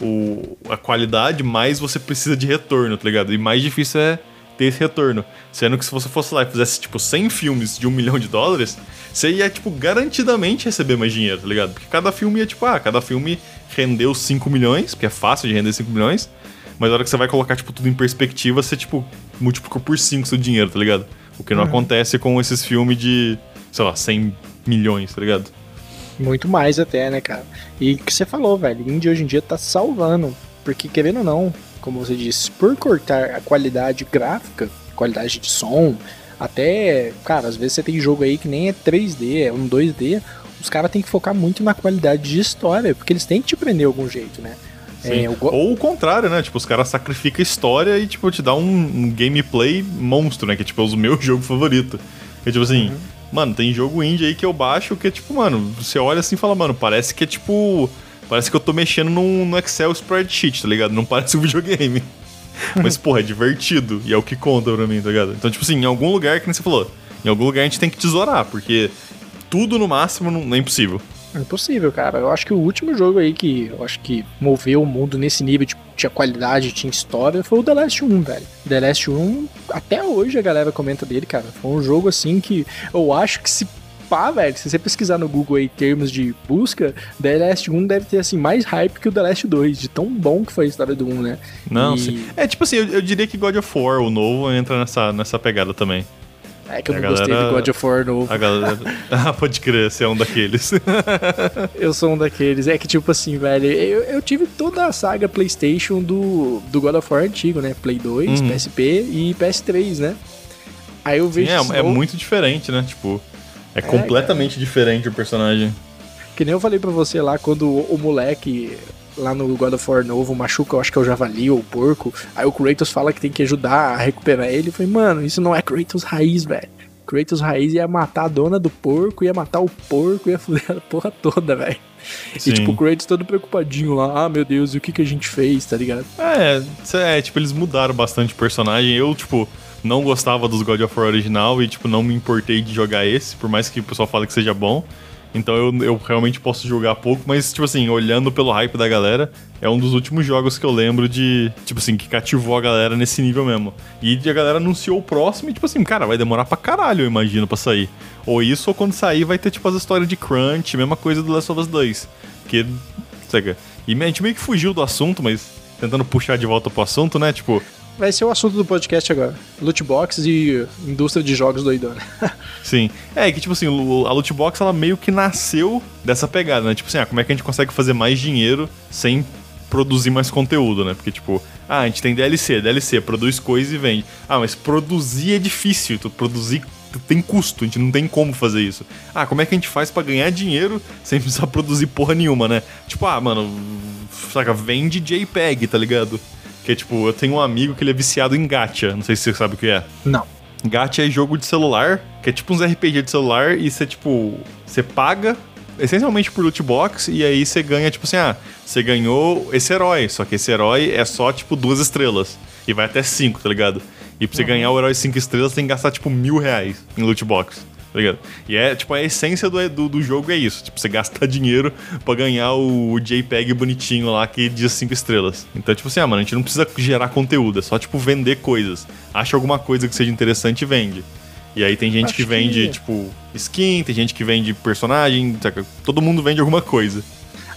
o, 0.00 0.56
a 0.68 0.76
qualidade, 0.76 1.42
mais 1.42 1.78
você 1.78 1.98
precisa 1.98 2.36
de 2.36 2.46
retorno, 2.46 2.96
tá 2.96 3.04
ligado? 3.04 3.32
E 3.32 3.38
mais 3.38 3.62
difícil 3.62 4.00
é 4.00 4.18
ter 4.56 4.66
esse 4.66 4.80
retorno. 4.80 5.24
Sendo 5.52 5.78
que 5.78 5.84
se 5.84 5.90
você 5.90 6.08
fosse 6.08 6.34
lá 6.34 6.42
e 6.42 6.46
fizesse, 6.46 6.80
tipo, 6.80 6.98
100 6.98 7.30
filmes 7.30 7.78
de 7.78 7.86
um 7.86 7.90
milhão 7.90 8.18
de 8.18 8.26
dólares, 8.26 8.76
você 9.12 9.30
ia, 9.30 9.48
tipo, 9.48 9.70
garantidamente 9.70 10.66
receber 10.66 10.96
mais 10.96 11.12
dinheiro, 11.12 11.40
tá 11.40 11.46
ligado? 11.46 11.72
Porque 11.72 11.86
cada 11.88 12.10
filme 12.10 12.40
ia, 12.40 12.46
tipo, 12.46 12.66
ah, 12.66 12.80
cada 12.80 13.00
filme 13.00 13.38
rendeu 13.76 14.14
5 14.14 14.50
milhões, 14.50 14.94
porque 14.94 15.06
é 15.06 15.10
fácil 15.10 15.48
de 15.48 15.54
render 15.54 15.72
5 15.72 15.90
milhões, 15.90 16.28
mas 16.78 16.88
na 16.88 16.94
hora 16.94 17.04
que 17.04 17.10
você 17.10 17.16
vai 17.16 17.28
colocar, 17.28 17.56
tipo, 17.56 17.72
tudo 17.72 17.88
em 17.88 17.94
perspectiva, 17.94 18.62
você, 18.62 18.76
tipo, 18.76 19.04
multiplicou 19.40 19.80
por 19.80 19.98
5 19.98 20.26
seu 20.26 20.38
dinheiro, 20.38 20.70
tá 20.70 20.78
ligado? 20.78 21.06
O 21.38 21.44
que 21.44 21.54
não 21.54 21.62
uhum. 21.62 21.68
acontece 21.68 22.18
com 22.18 22.40
esses 22.40 22.64
filmes 22.64 22.96
de, 22.96 23.38
sei 23.72 23.84
lá, 23.84 23.94
100 23.94 24.36
milhões, 24.66 25.14
tá 25.14 25.20
ligado? 25.20 25.50
Muito 26.18 26.48
mais 26.48 26.78
até, 26.78 27.10
né, 27.10 27.20
cara? 27.20 27.44
E 27.80 27.94
o 27.94 27.98
que 27.98 28.12
você 28.12 28.24
falou, 28.24 28.58
velho, 28.58 28.90
Indie 28.90 29.08
hoje 29.08 29.22
em 29.22 29.26
dia 29.26 29.40
tá 29.40 29.56
salvando. 29.56 30.34
Porque, 30.64 30.88
querendo 30.88 31.18
ou 31.18 31.24
não, 31.24 31.54
como 31.80 32.04
você 32.04 32.14
disse, 32.14 32.50
por 32.50 32.76
cortar 32.76 33.30
a 33.30 33.40
qualidade 33.40 34.06
gráfica, 34.10 34.68
qualidade 34.94 35.38
de 35.38 35.48
som, 35.48 35.96
até, 36.38 37.12
cara, 37.24 37.48
às 37.48 37.56
vezes 37.56 37.74
você 37.74 37.82
tem 37.82 38.00
jogo 38.00 38.24
aí 38.24 38.36
que 38.36 38.48
nem 38.48 38.68
é 38.68 38.72
3D, 38.72 39.46
é 39.46 39.52
um 39.52 39.68
2D, 39.68 40.20
os 40.60 40.68
caras 40.68 40.90
têm 40.90 41.02
que 41.02 41.08
focar 41.08 41.34
muito 41.34 41.62
na 41.62 41.72
qualidade 41.74 42.22
de 42.22 42.40
história, 42.40 42.94
porque 42.94 43.12
eles 43.12 43.24
têm 43.24 43.40
que 43.40 43.48
te 43.48 43.56
prender 43.56 43.78
de 43.78 43.84
algum 43.84 44.08
jeito, 44.08 44.42
né? 44.42 44.56
É, 45.10 45.28
go... 45.28 45.48
Ou 45.48 45.72
o 45.72 45.76
contrário, 45.76 46.28
né? 46.28 46.42
Tipo, 46.42 46.58
os 46.58 46.66
caras 46.66 46.88
sacrificam 46.88 47.40
a 47.40 47.42
história 47.42 47.98
e, 47.98 48.06
tipo, 48.06 48.30
te 48.30 48.42
dá 48.42 48.54
um, 48.54 48.62
um, 48.62 49.10
gameplay 49.10 49.82
monstro, 49.82 50.46
né? 50.46 50.56
Que, 50.56 50.64
tipo, 50.64 50.80
é 50.80 50.84
o 50.84 50.96
meu 50.96 51.18
jogo 51.22 51.42
favorito. 51.42 51.98
Que, 52.44 52.52
tipo 52.52 52.64
assim, 52.64 52.88
uhum. 52.88 52.96
mano, 53.32 53.54
tem 53.54 53.72
jogo 53.72 54.02
indie 54.02 54.26
aí 54.26 54.34
que 54.34 54.46
eu 54.46 54.52
baixo 54.52 54.96
que 54.96 55.08
é, 55.08 55.10
tipo, 55.10 55.34
mano, 55.34 55.72
você 55.76 55.98
olha 55.98 56.20
assim 56.20 56.34
e 56.34 56.38
fala, 56.38 56.54
mano, 56.54 56.74
parece 56.74 57.14
que 57.14 57.24
é, 57.24 57.26
tipo 57.26 57.90
Parece 58.28 58.50
que 58.50 58.56
eu 58.56 58.60
tô 58.60 58.72
mexendo 58.72 59.10
num, 59.10 59.46
no 59.46 59.58
Excel 59.58 59.90
spreadsheet, 59.92 60.62
tá 60.62 60.68
ligado? 60.68 60.92
Não 60.92 61.04
parece 61.04 61.36
um 61.36 61.40
videogame. 61.40 62.02
Mas, 62.76 62.96
porra, 62.96 63.20
é 63.20 63.22
divertido. 63.22 64.02
E 64.04 64.12
é 64.12 64.16
o 64.16 64.22
que 64.22 64.36
conta 64.36 64.72
pra 64.72 64.86
mim, 64.86 65.00
tá 65.00 65.08
ligado? 65.08 65.32
Então, 65.32 65.50
tipo 65.50 65.64
assim, 65.64 65.76
em 65.76 65.84
algum 65.84 66.12
lugar, 66.12 66.38
que 66.40 66.46
nem 66.46 66.52
você 66.52 66.62
falou, 66.62 66.90
em 67.24 67.28
algum 67.28 67.44
lugar 67.44 67.62
a 67.62 67.64
gente 67.64 67.80
tem 67.80 67.88
que 67.88 67.96
tesourar, 67.96 68.44
porque 68.44 68.90
tudo 69.48 69.78
no 69.78 69.88
máximo 69.88 70.30
não, 70.30 70.44
não 70.44 70.56
é 70.56 70.58
impossível. 70.58 71.00
É 71.38 71.42
impossível, 71.42 71.92
cara. 71.92 72.18
Eu 72.18 72.30
acho 72.30 72.44
que 72.44 72.52
o 72.52 72.58
último 72.58 72.96
jogo 72.96 73.18
aí 73.18 73.32
que 73.32 73.68
eu 73.68 73.84
acho 73.84 74.00
que 74.00 74.24
moveu 74.40 74.82
o 74.82 74.86
mundo 74.86 75.16
nesse 75.16 75.44
nível, 75.44 75.66
tipo, 75.66 75.80
tinha 75.96 76.10
qualidade, 76.10 76.72
tinha 76.72 76.90
história, 76.90 77.42
foi 77.42 77.58
o 77.58 77.62
The 77.62 77.74
Last 77.74 78.04
1, 78.04 78.22
velho. 78.22 78.46
The 78.68 78.80
Last 78.80 79.10
1, 79.10 79.48
até 79.70 80.02
hoje 80.02 80.38
a 80.38 80.42
galera 80.42 80.72
comenta 80.72 81.06
dele, 81.06 81.26
cara. 81.26 81.44
Foi 81.44 81.70
um 81.70 81.82
jogo 81.82 82.08
assim 82.08 82.40
que 82.40 82.66
eu 82.92 83.12
acho 83.12 83.40
que 83.40 83.50
se 83.50 83.66
pá, 84.08 84.30
velho, 84.30 84.56
se 84.56 84.68
você 84.68 84.78
pesquisar 84.78 85.18
no 85.18 85.28
Google 85.28 85.56
aí 85.56 85.68
termos 85.68 86.10
de 86.10 86.34
busca, 86.48 86.94
The 87.20 87.36
Last 87.36 87.70
1 87.70 87.86
deve 87.86 88.06
ter, 88.06 88.18
assim, 88.18 88.38
mais 88.38 88.64
hype 88.64 88.98
que 88.98 89.08
o 89.08 89.12
The 89.12 89.22
Last 89.22 89.46
2, 89.46 89.78
de 89.78 89.88
tão 89.88 90.06
bom 90.06 90.44
que 90.44 90.52
foi 90.52 90.64
a 90.64 90.68
história 90.68 90.94
do 90.94 91.06
1, 91.06 91.22
né? 91.22 91.38
Não, 91.70 91.94
e... 91.94 91.98
sim. 91.98 92.24
É, 92.34 92.46
tipo 92.46 92.64
assim, 92.64 92.76
eu, 92.76 92.86
eu, 92.86 93.02
diria 93.02 93.26
que 93.26 93.36
God 93.36 93.56
of 93.56 93.78
War, 93.78 94.00
o 94.00 94.08
novo, 94.08 94.50
entra 94.50 94.78
nessa, 94.78 95.12
nessa 95.12 95.38
pegada 95.38 95.74
também. 95.74 96.06
É 96.68 96.82
que 96.82 96.90
eu 96.90 96.94
não 96.94 97.02
galera... 97.02 97.26
gostei 97.26 97.44
do 97.44 97.50
God 97.50 97.68
of 97.68 97.86
War 97.86 98.04
novo. 98.04 98.32
A 98.32 98.36
galera... 98.36 98.78
ah, 99.10 99.32
pode 99.32 99.60
crer, 99.60 99.90
você 99.90 100.04
é 100.04 100.08
um 100.08 100.16
daqueles. 100.16 100.72
eu 101.74 101.94
sou 101.94 102.12
um 102.12 102.18
daqueles. 102.18 102.68
É 102.68 102.76
que, 102.76 102.86
tipo 102.86 103.10
assim, 103.10 103.38
velho, 103.38 103.66
eu, 103.66 104.02
eu 104.02 104.20
tive 104.22 104.46
toda 104.46 104.84
a 104.84 104.92
saga 104.92 105.28
PlayStation 105.28 106.02
do, 106.02 106.60
do 106.70 106.80
God 106.80 106.96
of 106.96 107.12
War 107.12 107.22
antigo, 107.22 107.60
né? 107.60 107.74
Play 107.80 107.98
2, 107.98 108.40
uhum. 108.40 108.48
PSP 108.50 108.82
e 108.82 109.36
PS3, 109.38 109.98
né? 109.98 110.16
Aí 111.04 111.18
eu 111.18 111.28
vejo. 111.28 111.50
Sim, 111.50 111.72
é, 111.72 111.78
é 111.78 111.82
muito 111.82 112.16
diferente, 112.16 112.70
né? 112.70 112.84
Tipo. 112.86 113.20
É, 113.74 113.80
completamente 113.80 114.54
cara. 114.54 114.60
diferente 114.60 115.08
o 115.08 115.12
personagem. 115.12 115.74
Que 116.36 116.44
nem 116.44 116.52
eu 116.52 116.60
falei 116.60 116.78
pra 116.78 116.90
você 116.90 117.20
lá, 117.20 117.38
quando 117.38 117.68
o 117.68 117.98
moleque 117.98 118.76
lá 119.18 119.34
no 119.34 119.56
God 119.56 119.74
of 119.74 119.90
War 119.90 120.04
novo 120.04 120.34
machuca, 120.34 120.76
eu 120.76 120.80
acho 120.80 120.92
que 120.92 120.98
é 120.98 121.00
o 121.00 121.04
javali 121.04 121.50
ou 121.50 121.58
o 121.58 121.64
porco. 121.64 122.12
Aí 122.34 122.46
o 122.46 122.52
Kratos 122.52 122.90
fala 122.90 123.12
que 123.12 123.20
tem 123.20 123.30
que 123.30 123.42
ajudar 123.42 123.94
a 123.94 123.96
recuperar 123.96 124.46
ele. 124.46 124.68
Eu 124.68 124.72
falei, 124.72 124.90
mano, 124.90 125.24
isso 125.24 125.40
não 125.40 125.54
é 125.54 125.60
Kratos 125.60 126.02
raiz, 126.02 126.44
velho. 126.44 126.68
Kratos 127.06 127.40
raiz 127.40 127.72
ia 127.72 127.88
matar 127.88 128.26
a 128.26 128.28
dona 128.28 128.58
do 128.58 128.68
porco, 128.68 129.24
ia 129.24 129.32
matar 129.32 129.60
o 129.60 129.68
porco, 129.88 130.28
ia 130.28 130.38
foder 130.38 130.64
a 130.70 130.74
porra 130.74 131.10
toda, 131.10 131.56
velho. 131.56 131.76
E 132.34 132.52
tipo, 132.52 132.72
o 132.72 132.76
Kratos 132.76 133.06
todo 133.06 133.24
preocupadinho 133.24 133.94
lá, 133.94 134.24
ah, 134.24 134.28
meu 134.28 134.44
Deus, 134.44 134.74
e 134.74 134.78
o 134.78 134.80
que 134.80 134.92
que 134.92 135.02
a 135.02 135.06
gente 135.06 135.28
fez, 135.28 135.64
tá 135.64 135.76
ligado? 135.76 136.04
É, 136.18 136.62
é, 136.94 137.22
tipo, 137.22 137.38
eles 137.38 137.52
mudaram 137.52 137.94
bastante 137.94 138.34
o 138.34 138.36
personagem. 138.36 138.92
Eu, 138.92 139.14
tipo, 139.14 139.48
não 139.82 140.02
gostava 140.02 140.48
dos 140.48 140.62
God 140.62 140.80
of 140.80 140.98
War 140.98 141.08
original 141.08 141.62
e, 141.62 141.68
tipo, 141.68 141.88
não 141.88 142.02
me 142.02 142.14
importei 142.14 142.60
de 142.60 142.72
jogar 142.72 143.06
esse, 143.06 143.36
por 143.36 143.48
mais 143.48 143.68
que 143.68 143.80
o 143.80 143.82
pessoal 143.82 144.06
fale 144.06 144.26
que 144.26 144.32
seja 144.32 144.52
bom. 144.52 144.84
Então 145.34 145.54
eu, 145.54 145.84
eu 145.84 146.00
realmente 146.04 146.40
posso 146.40 146.66
jogar 146.66 146.94
pouco, 146.94 147.22
mas, 147.26 147.52
tipo 147.52 147.64
assim, 147.64 147.88
olhando 147.88 148.32
pelo 148.32 148.50
hype 148.50 148.76
da 148.78 148.88
galera, 148.88 149.30
é 149.60 149.68
um 149.68 149.78
dos 149.78 149.92
últimos 149.92 150.24
jogos 150.24 150.58
que 150.58 150.64
eu 150.64 150.70
lembro 150.70 151.08
de, 151.08 151.52
tipo 151.66 151.78
assim, 151.78 151.96
que 151.96 152.08
cativou 152.08 152.56
a 152.56 152.60
galera 152.60 152.96
nesse 152.96 153.20
nível 153.20 153.44
mesmo. 153.44 153.74
E 154.00 154.18
a 154.28 154.32
galera 154.32 154.56
anunciou 154.58 154.98
o 154.98 155.02
próximo 155.02 155.50
e, 155.50 155.52
tipo 155.52 155.66
assim, 155.66 155.84
cara, 155.84 156.06
vai 156.06 156.16
demorar 156.16 156.44
pra 156.44 156.56
caralho, 156.56 157.02
eu 157.02 157.06
imagino, 157.06 157.46
pra 157.46 157.56
sair. 157.56 157.88
Ou 158.24 158.42
isso, 158.42 158.70
ou 158.70 158.74
quando 158.74 158.92
sair 158.92 159.24
vai 159.24 159.38
ter, 159.38 159.50
tipo, 159.50 159.68
as 159.68 159.74
histórias 159.74 160.08
de 160.08 160.16
Crunch, 160.16 160.76
mesma 160.76 160.96
coisa 160.96 161.22
do 161.22 161.32
Last 161.32 161.52
of 161.52 161.60
Us 161.60 161.66
2. 161.66 162.08
Que, 162.48 162.64
sabe, 163.28 163.54
e 163.86 163.94
a 163.94 164.06
gente 164.06 164.22
meio 164.22 164.34
que 164.34 164.40
fugiu 164.40 164.74
do 164.74 164.82
assunto, 164.82 165.22
mas 165.22 165.48
tentando 165.80 166.04
puxar 166.04 166.36
de 166.36 166.46
volta 166.46 166.68
pro 166.68 166.82
assunto, 166.82 167.18
né? 167.18 167.32
Tipo, 167.32 167.62
vai 167.98 168.12
ser 168.12 168.24
o 168.24 168.30
assunto 168.30 168.56
do 168.56 168.64
podcast 168.64 169.10
agora. 169.10 169.34
Loot 169.60 169.82
box 169.82 170.18
e 170.18 170.66
indústria 170.86 171.22
de 171.22 171.34
jogos 171.34 171.64
doidona. 171.64 172.00
Sim. 172.62 172.88
É, 173.14 173.30
que 173.32 173.40
tipo 173.40 173.52
assim, 173.52 173.66
a 173.66 174.12
loot 174.12 174.32
box 174.32 174.60
ela 174.60 174.72
meio 174.72 174.96
que 174.96 175.10
nasceu 175.10 175.82
dessa 176.04 176.28
pegada, 176.28 176.66
né? 176.66 176.74
Tipo 176.74 176.88
assim, 176.88 176.98
ah, 176.98 177.06
como 177.06 177.20
é 177.20 177.24
que 177.24 177.32
a 177.32 177.34
gente 177.34 177.44
consegue 177.44 177.72
fazer 177.72 177.92
mais 177.92 178.18
dinheiro 178.20 178.68
sem 178.90 179.26
produzir 179.68 180.10
mais 180.10 180.30
conteúdo, 180.30 180.84
né? 180.84 180.94
Porque 180.94 181.10
tipo, 181.10 181.42
ah, 181.68 181.80
a 181.80 181.86
gente 181.86 182.00
tem 182.00 182.14
DLC, 182.14 182.60
DLC, 182.60 183.00
produz 183.00 183.40
coisa 183.40 183.74
e 183.74 183.78
vende. 183.78 184.04
Ah, 184.28 184.38
mas 184.38 184.54
produzir 184.54 185.34
é 185.34 185.38
difícil, 185.38 185.98
tu 185.98 186.08
produzir 186.08 186.62
tem 187.06 187.20
custo, 187.20 187.64
a 187.64 187.66
gente 187.66 187.78
não 187.78 187.90
tem 187.90 188.08
como 188.08 188.32
fazer 188.32 188.62
isso. 188.62 188.84
Ah, 189.14 189.26
como 189.26 189.42
é 189.42 189.46
que 189.46 189.54
a 189.54 189.58
gente 189.58 189.68
faz 189.68 189.90
para 189.90 190.04
ganhar 190.04 190.30
dinheiro 190.30 190.80
sem 191.04 191.20
precisar 191.20 191.46
produzir 191.46 191.86
porra 191.86 192.14
nenhuma, 192.14 192.48
né? 192.48 192.62
Tipo, 192.86 193.04
ah, 193.06 193.20
mano, 193.20 193.50
saca, 194.32 194.54
vende 194.54 194.98
JPEG, 195.00 195.66
tá 195.66 195.76
ligado? 195.76 196.18
Que 196.68 196.72
é 196.72 196.74
tipo, 196.74 197.08
eu 197.08 197.14
tenho 197.14 197.32
um 197.32 197.40
amigo 197.40 197.74
que 197.74 197.82
ele 197.82 197.92
é 197.92 197.94
viciado 197.94 198.36
em 198.36 198.46
gacha. 198.46 198.94
Não 198.94 199.00
sei 199.00 199.16
se 199.16 199.22
você 199.22 199.32
sabe 199.32 199.54
o 199.54 199.56
que 199.56 199.70
é. 199.70 199.82
Não. 200.04 200.26
Gacha 200.62 201.02
é 201.02 201.08
jogo 201.08 201.38
de 201.38 201.46
celular, 201.46 201.98
que 202.22 202.28
é 202.28 202.32
tipo 202.32 202.52
uns 202.52 202.60
RPG 202.60 203.00
de 203.00 203.10
celular, 203.10 203.56
e 203.56 203.70
você, 203.70 203.86
tipo, 203.86 204.38
você 204.66 204.82
paga 204.82 205.34
essencialmente 205.78 206.30
por 206.30 206.44
loot 206.44 206.62
box, 206.62 207.08
e 207.08 207.24
aí 207.24 207.46
você 207.46 207.62
ganha, 207.62 207.90
tipo 207.90 208.04
assim, 208.04 208.18
ah, 208.18 208.36
você 208.66 208.82
ganhou 208.82 209.48
esse 209.54 209.72
herói, 209.72 210.10
só 210.10 210.26
que 210.26 210.34
esse 210.34 210.50
herói 210.50 210.90
é 210.90 211.06
só, 211.06 211.32
tipo, 211.32 211.56
duas 211.56 211.78
estrelas. 211.78 212.36
E 212.66 212.74
vai 212.74 212.84
até 212.84 213.02
cinco, 213.02 213.40
tá 213.40 213.48
ligado? 213.48 213.80
E 214.20 214.26
pra 214.26 214.36
você 214.36 214.42
uhum. 214.42 214.48
ganhar 214.48 214.70
o 214.70 214.78
herói 214.78 214.92
cinco 214.92 215.16
estrelas, 215.16 215.52
você 215.52 215.54
tem 215.56 215.64
que 215.64 215.70
gastar, 215.70 215.90
tipo, 215.90 216.10
mil 216.10 216.36
reais 216.36 216.84
em 216.98 217.02
loot 217.02 217.24
box 217.24 217.64
tá 217.92 217.98
ligado? 217.98 218.18
E 218.48 218.56
é, 218.56 218.74
tipo, 218.74 218.92
a 218.94 219.02
essência 219.02 219.48
do, 219.48 219.68
do, 219.68 219.88
do, 219.88 220.02
jogo 220.02 220.30
é 220.30 220.36
isso. 220.36 220.64
Tipo, 220.64 220.78
você 220.78 220.88
gastar 220.88 221.26
dinheiro 221.28 221.72
pra 222.04 222.14
ganhar 222.14 222.52
o, 222.54 222.98
JPEG 223.00 223.52
bonitinho 223.54 224.10
lá 224.10 224.26
que 224.26 224.48
diz 224.48 224.72
5 224.72 224.92
estrelas. 224.92 225.46
Então, 225.54 225.74
tipo 225.74 225.88
assim, 225.88 226.00
ah, 226.00 226.06
mano, 226.06 226.20
a 226.20 226.22
gente 226.22 226.34
não 226.34 226.42
precisa 226.42 226.66
gerar 226.76 227.08
conteúdo, 227.08 227.58
é 227.58 227.62
só, 227.62 227.78
tipo, 227.78 227.98
vender 227.98 228.36
coisas. 228.36 228.86
Acha 229.12 229.36
alguma 229.36 229.58
coisa 229.58 229.88
que 229.88 229.94
seja 229.94 230.10
interessante 230.10 230.62
e 230.62 230.64
vende. 230.64 231.04
E 231.56 231.64
aí 231.64 231.76
tem 231.76 231.90
gente 231.90 232.14
que 232.14 232.24
vende, 232.24 232.66
que... 232.66 232.72
tipo, 232.74 233.10
skin, 233.34 233.82
tem 233.82 233.94
gente 233.94 234.14
que 234.14 234.22
vende 234.22 234.54
personagem, 234.54 235.36
saca? 235.42 235.64
todo 235.84 236.00
mundo 236.00 236.22
vende 236.22 236.40
alguma 236.40 236.62
coisa. 236.62 237.02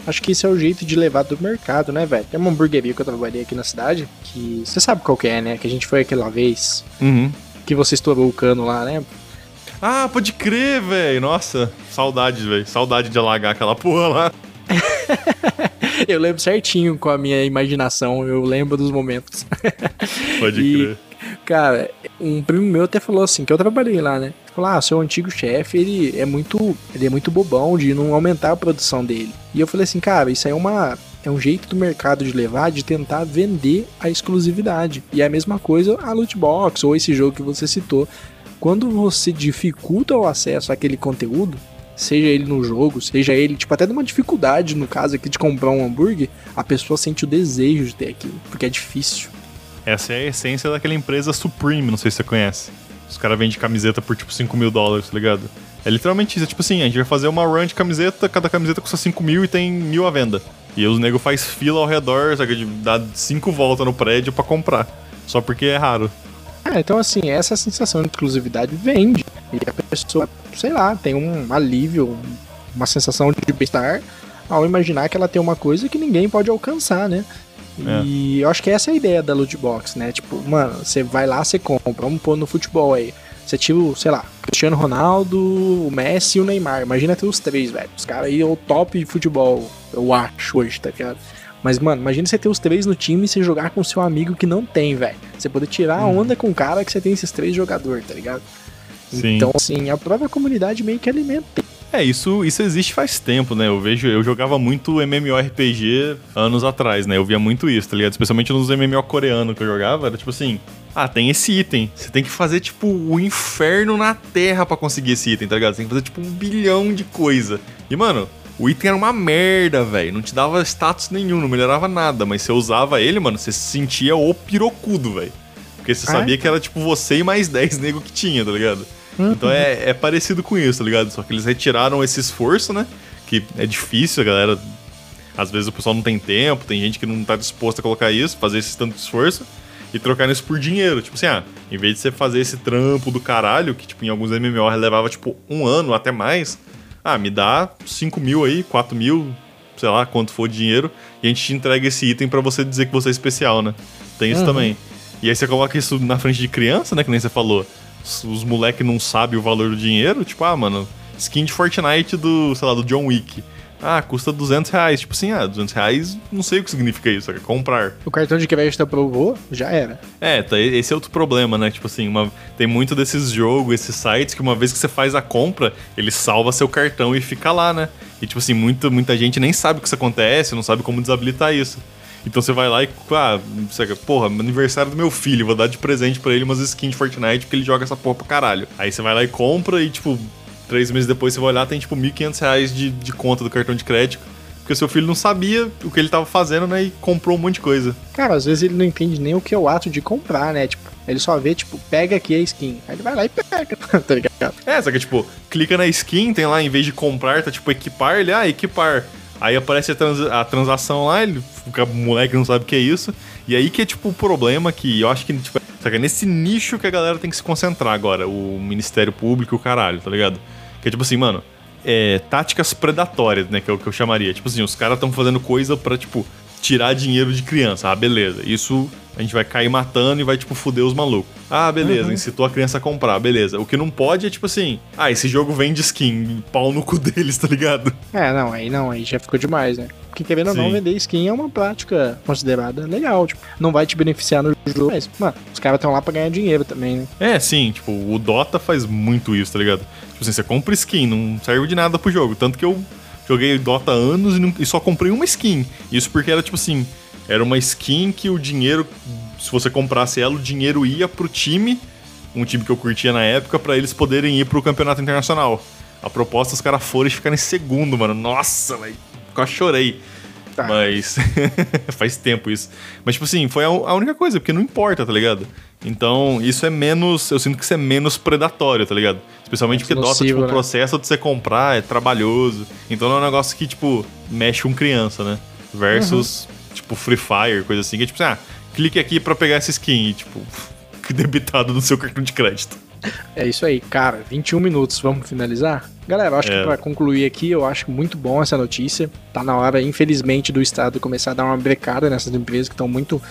Acho 0.07 0.21
que 0.21 0.31
esse 0.31 0.45
é 0.45 0.49
o 0.49 0.57
jeito 0.57 0.83
de 0.83 0.95
levar 0.95 1.23
do 1.23 1.37
mercado, 1.39 1.91
né, 1.91 2.05
velho? 2.05 2.25
Tem 2.25 2.39
uma 2.39 2.49
hamburgueria 2.49 2.93
que 2.93 3.01
eu 3.01 3.05
trabalhei 3.05 3.43
aqui 3.43 3.53
na 3.53 3.63
cidade, 3.63 4.07
que 4.23 4.63
você 4.65 4.79
sabe 4.79 5.01
qual 5.03 5.15
que 5.15 5.27
é, 5.27 5.41
né? 5.41 5.57
Que 5.57 5.67
a 5.67 5.69
gente 5.69 5.85
foi 5.85 6.01
aquela 6.01 6.29
vez 6.29 6.83
uhum. 6.99 7.31
que 7.65 7.75
você 7.75 7.93
estourou 7.93 8.27
o 8.27 8.33
cano 8.33 8.65
lá, 8.65 8.83
né? 8.83 9.03
Ah, 9.81 10.07
pode 10.11 10.33
crer, 10.33 10.79
velho. 10.81 11.19
Nossa, 11.19 11.71
saudades, 11.89 12.43
velho. 12.43 12.67
Saudade 12.67 13.09
de 13.09 13.17
alagar 13.17 13.53
aquela 13.53 13.75
porra 13.75 14.07
lá. 14.07 14.31
eu 16.07 16.19
lembro 16.19 16.39
certinho 16.39 16.97
com 16.97 17.09
a 17.09 17.17
minha 17.17 17.43
imaginação, 17.43 18.27
eu 18.27 18.41
lembro 18.43 18.77
dos 18.77 18.91
momentos. 18.91 19.45
Pode 20.39 20.61
e, 20.61 20.73
crer. 20.73 20.97
Cara, 21.45 21.89
um 22.19 22.41
primo 22.41 22.65
meu 22.65 22.83
até 22.83 22.99
falou 22.99 23.23
assim, 23.23 23.43
que 23.43 23.51
eu 23.51 23.57
trabalhei 23.57 23.99
lá, 23.99 24.19
né? 24.19 24.33
Falou, 24.55 24.69
ah, 24.69 24.81
seu 24.81 24.99
antigo 24.99 25.31
chefe, 25.31 25.77
ele 25.77 26.19
é 26.19 26.25
muito. 26.25 26.77
Ele 26.93 27.07
é 27.07 27.09
muito 27.09 27.31
bobão 27.31 27.77
de 27.77 27.93
não 27.93 28.13
aumentar 28.13 28.51
a 28.51 28.57
produção 28.57 29.03
dele. 29.03 29.33
E 29.53 29.59
eu 29.59 29.67
falei 29.67 29.83
assim, 29.83 29.99
cara, 29.99 30.29
isso 30.31 30.47
aí 30.47 30.51
é 30.51 30.55
uma. 30.55 30.97
É 31.23 31.29
um 31.29 31.39
jeito 31.39 31.67
do 31.67 31.75
mercado 31.75 32.25
de 32.25 32.31
levar, 32.31 32.71
de 32.71 32.83
tentar 32.83 33.23
vender 33.23 33.87
a 33.99 34.09
exclusividade. 34.09 35.03
E 35.13 35.21
é 35.21 35.25
a 35.25 35.29
mesma 35.29 35.59
coisa 35.59 35.97
a 36.01 36.11
loot 36.13 36.35
box 36.35 36.83
ou 36.83 36.95
esse 36.95 37.13
jogo 37.13 37.35
que 37.35 37.43
você 37.43 37.67
citou. 37.67 38.07
Quando 38.61 38.91
você 38.91 39.31
dificulta 39.31 40.15
o 40.15 40.27
acesso 40.27 40.71
àquele 40.71 40.95
conteúdo, 40.95 41.57
seja 41.95 42.27
ele 42.27 42.45
no 42.45 42.63
jogo, 42.63 43.01
seja 43.01 43.33
ele, 43.33 43.55
tipo, 43.55 43.73
até 43.73 43.87
numa 43.87 44.03
dificuldade, 44.03 44.75
no 44.75 44.87
caso 44.87 45.15
aqui, 45.15 45.27
de 45.27 45.39
comprar 45.39 45.71
um 45.71 45.83
hambúrguer, 45.83 46.29
a 46.55 46.63
pessoa 46.63 46.95
sente 46.95 47.23
o 47.23 47.27
desejo 47.27 47.85
de 47.85 47.95
ter 47.95 48.09
aquilo, 48.09 48.39
porque 48.51 48.67
é 48.67 48.69
difícil. 48.69 49.31
Essa 49.83 50.13
é 50.13 50.17
a 50.17 50.27
essência 50.27 50.69
daquela 50.69 50.93
empresa 50.93 51.33
Supreme, 51.33 51.89
não 51.89 51.97
sei 51.97 52.11
se 52.11 52.17
você 52.17 52.23
conhece. 52.23 52.69
Os 53.09 53.17
caras 53.17 53.39
vendem 53.39 53.57
camiseta 53.57 53.99
por 53.99 54.15
tipo 54.15 54.31
5 54.31 54.55
mil 54.55 54.69
dólares, 54.69 55.09
tá 55.09 55.17
ligado? 55.17 55.41
É 55.83 55.89
literalmente 55.89 56.35
isso, 56.35 56.45
é 56.45 56.47
tipo 56.47 56.61
assim, 56.61 56.83
a 56.83 56.85
gente 56.85 56.97
vai 56.97 57.03
fazer 57.03 57.27
uma 57.27 57.43
run 57.43 57.65
de 57.65 57.73
camiseta, 57.73 58.29
cada 58.29 58.47
camiseta 58.47 58.79
custa 58.79 58.95
5 58.95 59.23
mil 59.23 59.43
e 59.43 59.47
tem 59.47 59.71
mil 59.71 60.05
à 60.05 60.11
venda. 60.11 60.39
E 60.77 60.85
os 60.85 60.99
nego 60.99 61.17
faz 61.17 61.43
fila 61.43 61.79
ao 61.79 61.87
redor, 61.87 62.37
sabe, 62.37 62.63
dá 62.83 63.01
cinco 63.15 63.51
voltas 63.51 63.87
no 63.87 63.91
prédio 63.91 64.31
para 64.31 64.43
comprar. 64.43 64.87
Só 65.25 65.41
porque 65.41 65.65
é 65.65 65.77
raro. 65.77 66.11
Ah, 66.71 66.79
então 66.79 66.97
assim, 66.97 67.29
essa 67.29 67.55
sensação 67.57 68.01
de 68.01 68.07
exclusividade 68.07 68.73
vende. 68.75 69.25
E 69.51 69.57
a 69.69 69.73
pessoa, 69.73 70.27
sei 70.55 70.71
lá, 70.71 70.95
tem 70.95 71.13
um 71.13 71.53
alívio, 71.53 72.17
uma 72.73 72.85
sensação 72.85 73.31
de 73.31 73.53
bem-estar 73.53 74.01
ao 74.49 74.65
imaginar 74.65 75.09
que 75.09 75.17
ela 75.17 75.27
tem 75.27 75.41
uma 75.41 75.55
coisa 75.55 75.89
que 75.89 75.97
ninguém 75.97 76.29
pode 76.29 76.49
alcançar, 76.49 77.09
né? 77.09 77.25
É. 77.85 78.03
E 78.03 78.41
eu 78.41 78.49
acho 78.49 78.63
que 78.63 78.69
essa 78.69 78.89
é 78.89 78.93
a 78.93 78.97
ideia 78.97 79.21
da 79.21 79.33
loot 79.33 79.55
box, 79.57 79.97
né? 79.97 80.11
Tipo, 80.11 80.41
mano, 80.47 80.75
você 80.83 81.03
vai 81.03 81.27
lá, 81.27 81.43
você 81.43 81.59
compra. 81.59 81.93
Vamos 81.93 82.21
pôr 82.21 82.37
no 82.37 82.45
futebol 82.45 82.93
aí. 82.93 83.13
Você 83.45 83.57
tira, 83.57 83.79
sei 83.97 84.11
lá, 84.11 84.23
Cristiano 84.41 84.77
Ronaldo, 84.77 85.37
o 85.87 85.91
Messi 85.91 86.37
e 86.37 86.41
o 86.41 86.45
Neymar. 86.45 86.83
Imagina 86.83 87.15
ter 87.15 87.25
os 87.25 87.39
três, 87.39 87.71
velho. 87.71 87.89
Os 87.97 88.05
caras 88.05 88.27
aí 88.27 88.39
é 88.39 88.45
o 88.45 88.55
top 88.55 88.97
de 88.97 89.05
futebol, 89.05 89.69
eu 89.93 90.13
acho 90.13 90.59
hoje, 90.59 90.79
tá 90.79 90.89
ligado? 90.89 91.17
Mas, 91.63 91.79
mano, 91.79 92.01
imagina 92.01 92.27
você 92.27 92.37
ter 92.37 92.49
os 92.49 92.59
três 92.59 92.85
no 92.85 92.95
time 92.95 93.25
e 93.25 93.27
você 93.27 93.43
jogar 93.43 93.69
com 93.69 93.83
seu 93.83 94.01
amigo 94.01 94.35
que 94.35 94.45
não 94.45 94.65
tem, 94.65 94.95
velho. 94.95 95.17
Você 95.37 95.47
poder 95.47 95.67
tirar 95.67 95.99
a 95.99 96.07
hum. 96.07 96.19
onda 96.19 96.35
com 96.35 96.49
o 96.49 96.55
cara 96.55 96.83
que 96.83 96.91
você 96.91 96.99
tem 96.99 97.13
esses 97.13 97.31
três 97.31 97.55
jogadores, 97.55 98.05
tá 98.05 98.13
ligado? 98.13 98.41
Sim. 99.11 99.35
Então, 99.35 99.51
assim, 99.53 99.89
a 99.89 99.97
própria 99.97 100.29
comunidade 100.29 100.83
meio 100.83 100.99
que 100.99 101.09
alimenta 101.09 101.61
é, 101.93 102.01
isso, 102.01 102.45
isso 102.45 102.63
existe 102.63 102.93
faz 102.93 103.19
tempo, 103.19 103.53
né? 103.53 103.67
Eu 103.67 103.81
vejo, 103.81 104.07
eu 104.07 104.23
jogava 104.23 104.57
muito 104.57 105.01
MMORPG 105.01 106.15
anos 106.33 106.63
atrás, 106.63 107.05
né? 107.05 107.17
Eu 107.17 107.25
via 107.25 107.37
muito 107.37 107.69
isso, 107.69 107.89
tá 107.89 107.97
ligado? 107.97 108.13
Especialmente 108.13 108.53
nos 108.53 108.69
MMO 108.69 109.03
coreanos 109.03 109.57
que 109.57 109.61
eu 109.61 109.67
jogava, 109.67 110.07
era 110.07 110.15
tipo 110.15 110.29
assim, 110.29 110.57
ah, 110.95 111.09
tem 111.09 111.29
esse 111.29 111.51
item. 111.51 111.91
Você 111.93 112.09
tem 112.09 112.23
que 112.23 112.29
fazer, 112.29 112.61
tipo, 112.61 112.87
o 112.87 113.19
inferno 113.19 113.97
na 113.97 114.13
terra 114.13 114.65
para 114.65 114.77
conseguir 114.77 115.11
esse 115.11 115.31
item, 115.31 115.49
tá 115.49 115.55
ligado? 115.55 115.73
Você 115.73 115.81
tem 115.81 115.85
que 115.85 115.93
fazer, 115.93 116.03
tipo, 116.03 116.21
um 116.21 116.31
bilhão 116.31 116.93
de 116.93 117.03
coisa. 117.03 117.59
E, 117.89 117.95
mano, 117.97 118.29
o 118.61 118.69
item 118.69 118.89
era 118.89 118.95
uma 118.95 119.11
merda, 119.11 119.83
velho. 119.83 120.13
Não 120.13 120.21
te 120.21 120.35
dava 120.35 120.61
status 120.61 121.09
nenhum, 121.09 121.41
não 121.41 121.47
melhorava 121.47 121.87
nada. 121.87 122.27
Mas 122.27 122.43
você 122.43 122.51
usava 122.51 123.01
ele, 123.01 123.19
mano, 123.19 123.35
você 123.35 123.51
se 123.51 123.59
sentia 123.59 124.15
o 124.15 124.33
pirocudo, 124.35 125.15
velho. 125.15 125.33
Porque 125.77 125.95
você 125.95 126.05
sabia 126.05 126.37
que 126.37 126.47
era, 126.47 126.59
tipo, 126.59 126.79
você 126.79 127.17
e 127.17 127.23
mais 127.23 127.47
10 127.49 127.79
nego 127.79 127.99
que 127.99 128.11
tinha, 128.11 128.45
tá 128.45 128.51
ligado? 128.51 128.85
Uhum. 129.17 129.31
Então 129.31 129.49
é, 129.49 129.89
é 129.89 129.93
parecido 129.95 130.43
com 130.43 130.59
isso, 130.59 130.77
tá 130.77 130.85
ligado? 130.85 131.09
Só 131.09 131.23
que 131.23 131.33
eles 131.33 131.43
retiraram 131.43 132.03
esse 132.03 132.19
esforço, 132.19 132.71
né? 132.71 132.85
Que 133.25 133.43
é 133.57 133.65
difícil, 133.65 134.21
a 134.21 134.25
galera. 134.25 134.59
Às 135.35 135.49
vezes 135.49 135.67
o 135.67 135.71
pessoal 135.71 135.95
não 135.95 136.03
tem 136.03 136.19
tempo, 136.19 136.63
tem 136.63 136.79
gente 136.81 136.99
que 136.99 137.05
não 137.07 137.23
tá 137.23 137.35
disposta 137.35 137.81
a 137.81 137.83
colocar 137.83 138.11
isso, 138.11 138.37
fazer 138.37 138.59
esse 138.59 138.77
tanto 138.77 138.95
esforço 138.95 139.43
e 139.91 139.97
trocar 139.97 140.29
isso 140.29 140.43
por 140.43 140.59
dinheiro. 140.59 141.01
Tipo 141.01 141.15
assim, 141.15 141.25
ah, 141.25 141.43
em 141.71 141.77
vez 141.77 141.95
de 141.95 141.99
você 141.99 142.11
fazer 142.11 142.39
esse 142.39 142.57
trampo 142.57 143.09
do 143.09 143.19
caralho, 143.19 143.73
que 143.73 143.87
tipo 143.87 144.05
em 144.05 144.09
alguns 144.09 144.29
MMO 144.29 144.69
levava 144.75 145.09
tipo 145.09 145.35
um 145.49 145.65
ano 145.65 145.95
até 145.95 146.11
mais, 146.11 146.59
ah, 147.03 147.17
me 147.17 147.29
dá 147.29 147.69
5 147.85 148.19
mil 148.19 148.43
aí, 148.43 148.63
4 148.63 148.95
mil, 148.95 149.33
sei 149.77 149.89
lá, 149.89 150.05
quanto 150.05 150.31
for 150.31 150.47
dinheiro, 150.47 150.91
e 151.21 151.27
a 151.27 151.29
gente 151.29 151.43
te 151.43 151.53
entrega 151.53 151.87
esse 151.87 152.05
item 152.05 152.27
para 152.27 152.41
você 152.41 152.63
dizer 152.63 152.87
que 152.87 152.91
você 152.91 153.09
é 153.09 153.11
especial, 153.11 153.61
né? 153.61 153.73
Tem 154.17 154.31
isso 154.31 154.41
uhum. 154.41 154.47
também. 154.47 154.77
E 155.21 155.29
aí 155.29 155.35
você 155.35 155.47
coloca 155.47 155.77
isso 155.77 155.99
na 155.99 156.17
frente 156.17 156.39
de 156.39 156.47
criança, 156.47 156.95
né? 156.95 157.03
Que 157.03 157.11
nem 157.11 157.19
você 157.19 157.29
falou 157.29 157.65
os 158.03 158.43
moleques 158.43 158.85
não 158.85 158.99
sabem 158.99 159.37
o 159.37 159.41
valor 159.41 159.69
do 159.69 159.77
dinheiro, 159.77 160.25
tipo, 160.25 160.43
ah, 160.43 160.55
mano, 160.55 160.87
skin 161.17 161.45
de 161.45 161.53
Fortnite 161.53 162.17
do, 162.17 162.55
sei 162.55 162.67
lá, 162.67 162.73
do 162.73 162.83
John 162.83 163.05
Wick. 163.05 163.43
Ah, 163.81 164.01
custa 164.01 164.31
200 164.31 164.69
reais. 164.71 164.99
Tipo 164.99 165.13
assim, 165.13 165.31
ah, 165.31 165.45
200 165.47 165.73
reais, 165.73 166.17
não 166.31 166.43
sei 166.43 166.59
o 166.59 166.63
que 166.63 166.71
significa 166.71 167.09
isso, 167.09 167.31
é 167.31 167.39
comprar. 167.39 167.93
O 168.05 168.11
cartão 168.11 168.37
de 168.37 168.47
crédito 168.47 168.81
aprovou, 168.83 169.37
já 169.51 169.69
era. 169.69 169.99
É, 170.19 170.41
tá, 170.41 170.59
esse 170.59 170.93
é 170.93 170.95
outro 170.95 171.09
problema, 171.09 171.57
né? 171.57 171.71
Tipo 171.71 171.87
assim, 171.87 172.07
uma, 172.07 172.31
tem 172.57 172.67
muito 172.67 172.95
desses 172.95 173.31
jogos, 173.31 173.73
esses 173.73 173.95
sites, 173.95 174.35
que 174.35 174.41
uma 174.41 174.55
vez 174.55 174.71
que 174.71 174.77
você 174.77 174.87
faz 174.87 175.15
a 175.15 175.21
compra, 175.21 175.73
ele 175.97 176.11
salva 176.11 176.51
seu 176.51 176.67
cartão 176.69 177.15
e 177.15 177.21
fica 177.21 177.51
lá, 177.51 177.73
né? 177.73 177.89
E 178.21 178.27
tipo 178.27 178.39
assim, 178.39 178.53
muita, 178.53 178.89
muita 178.89 179.17
gente 179.17 179.39
nem 179.39 179.51
sabe 179.51 179.79
o 179.79 179.81
que 179.81 179.87
isso 179.87 179.95
acontece, 179.95 180.53
não 180.53 180.63
sabe 180.63 180.83
como 180.83 181.01
desabilitar 181.01 181.53
isso. 181.53 181.79
Então 182.25 182.41
você 182.41 182.51
vai 182.51 182.69
lá 182.69 182.83
e, 182.83 182.89
ah, 183.11 183.39
você, 183.69 183.85
porra, 183.95 184.27
aniversário 184.27 184.91
do 184.91 184.97
meu 184.97 185.09
filho, 185.09 185.45
vou 185.45 185.55
dar 185.55 185.67
de 185.67 185.77
presente 185.77 186.19
para 186.19 186.33
ele 186.33 186.43
umas 186.43 186.59
skins 186.59 186.91
de 186.91 186.97
Fortnite 186.97 187.45
porque 187.45 187.55
ele 187.55 187.63
joga 187.63 187.83
essa 187.83 187.95
porra 187.95 188.15
pra 188.15 188.27
caralho. 188.27 188.67
Aí 188.77 188.91
você 188.91 189.01
vai 189.01 189.13
lá 189.13 189.23
e 189.23 189.27
compra 189.27 189.81
e, 189.81 189.89
tipo, 189.89 190.19
três 190.71 190.89
meses 190.89 191.05
depois 191.05 191.33
você 191.33 191.39
vai 191.41 191.49
olhar, 191.49 191.67
tem 191.67 191.77
tipo 191.77 191.97
1.500 191.97 192.39
reais 192.39 192.73
de, 192.73 192.89
de 192.91 193.11
conta 193.11 193.43
do 193.43 193.49
cartão 193.49 193.75
de 193.75 193.83
crédito. 193.83 194.23
Porque 194.59 194.71
o 194.71 194.75
seu 194.75 194.87
filho 194.87 195.05
não 195.05 195.15
sabia 195.15 195.69
o 195.83 195.91
que 195.91 195.99
ele 195.99 196.07
tava 196.07 196.25
fazendo, 196.25 196.65
né? 196.65 196.83
E 196.83 196.93
comprou 197.01 197.35
um 197.35 197.39
monte 197.39 197.55
de 197.55 197.61
coisa. 197.61 197.93
Cara, 198.13 198.35
às 198.35 198.45
vezes 198.45 198.63
ele 198.63 198.75
não 198.75 198.85
entende 198.85 199.19
nem 199.19 199.35
o 199.35 199.41
que 199.41 199.53
é 199.53 199.57
o 199.57 199.67
ato 199.67 199.89
de 199.89 199.99
comprar, 200.01 200.53
né? 200.53 200.65
Tipo, 200.65 200.89
ele 201.05 201.19
só 201.19 201.37
vê, 201.37 201.53
tipo, 201.53 201.77
pega 201.89 202.15
aqui 202.15 202.33
a 202.33 202.39
skin. 202.39 202.79
Aí 202.87 202.95
ele 202.95 203.03
vai 203.03 203.15
lá 203.15 203.25
e 203.25 203.29
pega, 203.29 203.75
tá 203.99 204.15
ligado? 204.15 204.53
É, 204.65 204.81
só 204.81 204.89
que, 204.91 204.99
tipo, 204.99 205.25
clica 205.49 205.77
na 205.77 205.87
skin, 205.87 206.33
tem 206.33 206.45
lá, 206.45 206.61
em 206.61 206.69
vez 206.69 206.85
de 206.85 206.93
comprar, 206.93 207.43
tá 207.43 207.51
tipo 207.51 207.69
equipar, 207.69 208.19
ele, 208.19 208.31
ah, 208.31 208.47
equipar. 208.47 209.03
Aí 209.41 209.57
aparece 209.57 209.91
a, 209.91 209.95
trans, 209.95 210.21
a 210.21 210.45
transação 210.45 211.07
lá, 211.07 211.23
ele, 211.23 211.39
o 211.65 211.93
moleque 211.93 212.35
não 212.35 212.45
sabe 212.45 212.63
o 212.63 212.67
que 212.67 212.75
é 212.75 212.79
isso. 212.79 213.13
E 213.47 213.55
aí 213.55 213.69
que 213.69 213.81
é 213.81 213.85
tipo 213.85 214.09
o 214.09 214.13
problema 214.13 214.71
que 214.71 215.01
eu 215.01 215.09
acho 215.09 215.25
que, 215.25 215.33
tipo, 215.33 215.59
sabe, 215.81 215.95
é 215.95 215.99
nesse 215.99 216.25
nicho 216.25 216.77
que 216.77 216.87
a 216.87 216.91
galera 216.91 217.17
tem 217.17 217.29
que 217.29 217.35
se 217.35 217.43
concentrar 217.43 217.93
agora, 217.93 218.27
o 218.27 218.59
Ministério 218.59 219.11
Público 219.11 219.55
e 219.55 219.57
o 219.57 219.59
caralho, 219.59 219.99
tá 219.99 220.09
ligado? 220.09 220.39
Que 220.81 220.87
é 220.87 220.91
tipo 220.91 221.03
assim, 221.03 221.17
mano, 221.17 221.43
é, 221.85 222.19
táticas 222.29 222.73
predatórias, 222.73 223.49
né? 223.49 223.61
Que 223.61 223.69
é 223.69 223.73
o 223.73 223.77
que 223.77 223.87
eu 223.87 223.91
chamaria. 223.93 224.33
Tipo 224.33 224.47
assim, 224.47 224.61
os 224.61 224.75
caras 224.75 224.95
estão 224.95 225.11
fazendo 225.11 225.39
coisa 225.39 225.77
pra, 225.77 225.97
tipo, 225.97 226.25
tirar 226.61 226.93
dinheiro 226.93 227.33
de 227.33 227.41
criança. 227.41 227.89
Ah, 227.89 227.95
beleza. 227.95 228.41
Isso 228.45 228.89
a 229.15 229.21
gente 229.21 229.33
vai 229.33 229.43
cair 229.43 229.69
matando 229.69 230.21
e 230.21 230.23
vai, 230.23 230.37
tipo, 230.37 230.55
fuder 230.55 230.85
os 230.85 230.93
malucos. 230.93 231.29
Ah, 231.49 231.69
beleza, 231.71 232.07
uhum. 232.07 232.13
incitou 232.13 232.45
a 232.45 232.49
criança 232.49 232.77
a 232.77 232.81
comprar, 232.81 233.19
beleza. 233.19 233.59
O 233.59 233.65
que 233.65 233.75
não 233.75 233.89
pode 233.89 234.25
é, 234.25 234.29
tipo 234.29 234.45
assim, 234.45 234.79
ah, 234.97 235.11
esse 235.11 235.27
jogo 235.27 235.51
vende 235.51 235.81
skin, 235.81 236.41
pau 236.51 236.71
no 236.71 236.81
cu 236.81 236.97
deles, 236.99 237.37
tá 237.37 237.47
ligado? 237.47 237.93
É, 238.13 238.31
não, 238.31 238.53
aí 238.53 238.69
não, 238.69 238.89
aí 238.89 239.03
já 239.03 239.19
ficou 239.19 239.37
demais, 239.37 239.77
né? 239.77 239.89
Porque 240.07 240.23
querendo 240.23 240.49
ou 240.49 240.53
não, 240.53 240.71
vender 240.71 240.91
skin 240.91 241.27
é 241.27 241.33
uma 241.33 241.49
prática 241.49 242.19
considerada 242.25 242.85
legal, 242.85 243.27
tipo, 243.27 243.41
não 243.59 243.71
vai 243.71 243.85
te 243.85 243.95
beneficiar 243.95 244.43
no 244.43 244.55
jogo, 244.65 244.91
mas, 244.91 245.09
mano, 245.19 245.33
os 245.53 245.59
caras 245.59 245.77
estão 245.77 245.91
lá 245.91 246.01
pra 246.01 246.13
ganhar 246.13 246.29
dinheiro 246.29 246.63
também, 246.63 246.97
né? 246.97 247.07
É, 247.19 247.39
sim, 247.39 247.71
tipo, 247.71 247.91
o 247.91 248.17
Dota 248.17 248.59
faz 248.59 248.85
muito 248.85 249.35
isso, 249.35 249.51
tá 249.51 249.59
ligado? 249.59 249.79
Tipo 249.79 250.21
assim, 250.21 250.31
você 250.31 250.43
compra 250.43 250.73
skin, 250.73 251.07
não 251.07 251.39
serve 251.43 251.67
de 251.67 251.75
nada 251.75 251.99
pro 251.99 252.11
jogo, 252.11 252.35
tanto 252.35 252.57
que 252.57 252.65
eu 252.65 252.81
joguei 253.27 253.57
Dota 253.57 253.91
anos 253.91 254.37
e, 254.37 254.39
não, 254.39 254.53
e 254.59 254.65
só 254.65 254.79
comprei 254.79 255.11
uma 255.11 255.25
skin. 255.25 255.65
Isso 255.91 256.09
porque 256.09 256.31
era, 256.31 256.41
tipo 256.41 256.55
assim, 256.55 256.85
era 257.27 257.43
uma 257.43 257.57
skin 257.57 258.11
que 258.11 258.29
o 258.29 258.37
dinheiro, 258.37 258.85
se 259.39 259.51
você 259.51 259.69
comprasse 259.69 260.19
ela, 260.21 260.35
o 260.35 260.39
dinheiro 260.39 260.85
ia 260.85 261.07
pro 261.07 261.27
time, 261.27 261.79
um 262.35 262.45
time 262.45 262.63
que 262.63 262.69
eu 262.69 262.77
curtia 262.77 263.11
na 263.13 263.23
época, 263.23 263.59
para 263.59 263.77
eles 263.77 263.93
poderem 263.93 264.39
ir 264.39 264.45
pro 264.45 264.61
campeonato 264.61 265.01
internacional. 265.01 265.63
A 266.01 266.09
proposta, 266.09 266.53
os 266.53 266.61
caras 266.61 266.83
foram 266.83 267.07
e 267.07 267.11
ficaram 267.11 267.33
em 267.33 267.37
segundo, 267.37 267.97
mano. 267.97 268.13
Nossa, 268.13 268.75
velho. 268.77 268.95
Quase 269.33 269.51
chorei. 269.51 270.01
Tá. 270.61 270.67
Mas. 270.67 271.17
faz 271.89 272.17
tempo 272.17 272.49
isso. 272.49 272.69
Mas, 273.05 273.15
tipo 273.15 273.25
assim, 273.25 273.47
foi 273.47 273.63
a, 273.63 273.67
a, 273.67 273.93
única 273.93 274.13
coisa, 274.15 274.39
porque 274.39 274.53
não 274.53 274.61
importa, 274.61 275.05
tá 275.05 275.13
ligado? 275.13 275.47
Então, 275.85 276.39
isso 276.41 276.65
é 276.65 276.69
menos. 276.69 277.29
Eu 277.31 277.39
sinto 277.39 277.57
que 277.57 277.63
isso 277.63 277.73
é 277.73 277.77
menos 277.77 278.17
predatório, 278.17 278.85
tá 278.85 278.95
ligado? 278.95 279.19
Especialmente 279.43 279.83
é 279.83 279.87
porque 279.87 279.95
nocivo, 279.95 280.13
Dota, 280.13 280.25
tipo, 280.25 280.39
né? 280.39 280.45
o 280.45 280.49
processo 280.49 280.97
de 280.97 281.07
você 281.07 281.17
comprar 281.17 281.77
é 281.77 281.81
trabalhoso. 281.81 282.65
Então 282.89 283.09
não 283.09 283.17
é 283.17 283.19
um 283.19 283.23
negócio 283.23 283.57
que, 283.57 283.67
tipo, 283.67 284.05
mexe 284.29 284.63
com 284.63 284.73
criança, 284.73 285.23
né? 285.23 285.39
Versus. 285.73 286.45
Uhum 286.45 286.61
tipo 286.73 286.95
Free 286.95 287.17
Fire, 287.17 287.63
coisa 287.65 287.81
assim, 287.81 287.97
que 287.97 288.03
é 288.03 288.05
tipo 288.05 288.21
assim, 288.21 288.33
ah, 288.33 288.37
clique 288.73 288.99
aqui 288.99 289.19
para 289.19 289.35
pegar 289.35 289.55
essa 289.55 289.71
skin 289.71 290.09
e, 290.09 290.13
tipo, 290.13 290.41
debitado 291.13 291.73
no 291.73 291.81
seu 291.81 291.97
cartão 291.97 292.23
de 292.23 292.33
crédito. 292.33 292.77
É 293.35 293.47
isso 293.47 293.65
aí, 293.65 293.79
cara. 293.79 294.21
21 294.29 294.59
minutos, 294.59 294.99
vamos 294.99 295.27
finalizar? 295.27 295.89
Galera, 296.07 296.37
acho 296.37 296.51
é. 296.51 296.59
que 296.59 296.65
para 296.65 296.77
concluir 296.77 297.25
aqui, 297.25 297.49
eu 297.49 297.65
acho 297.65 297.89
muito 297.89 298.17
bom 298.17 298.41
essa 298.41 298.57
notícia. 298.57 299.09
Tá 299.33 299.43
na 299.43 299.55
hora, 299.55 299.81
infelizmente, 299.81 300.51
do 300.51 300.61
Estado 300.61 300.99
começar 300.99 301.31
a 301.31 301.33
dar 301.33 301.45
uma 301.45 301.57
brecada 301.57 302.09
nessas 302.09 302.33
empresas 302.33 302.67
que 302.67 302.73
estão 302.73 302.87
muito 302.87 303.21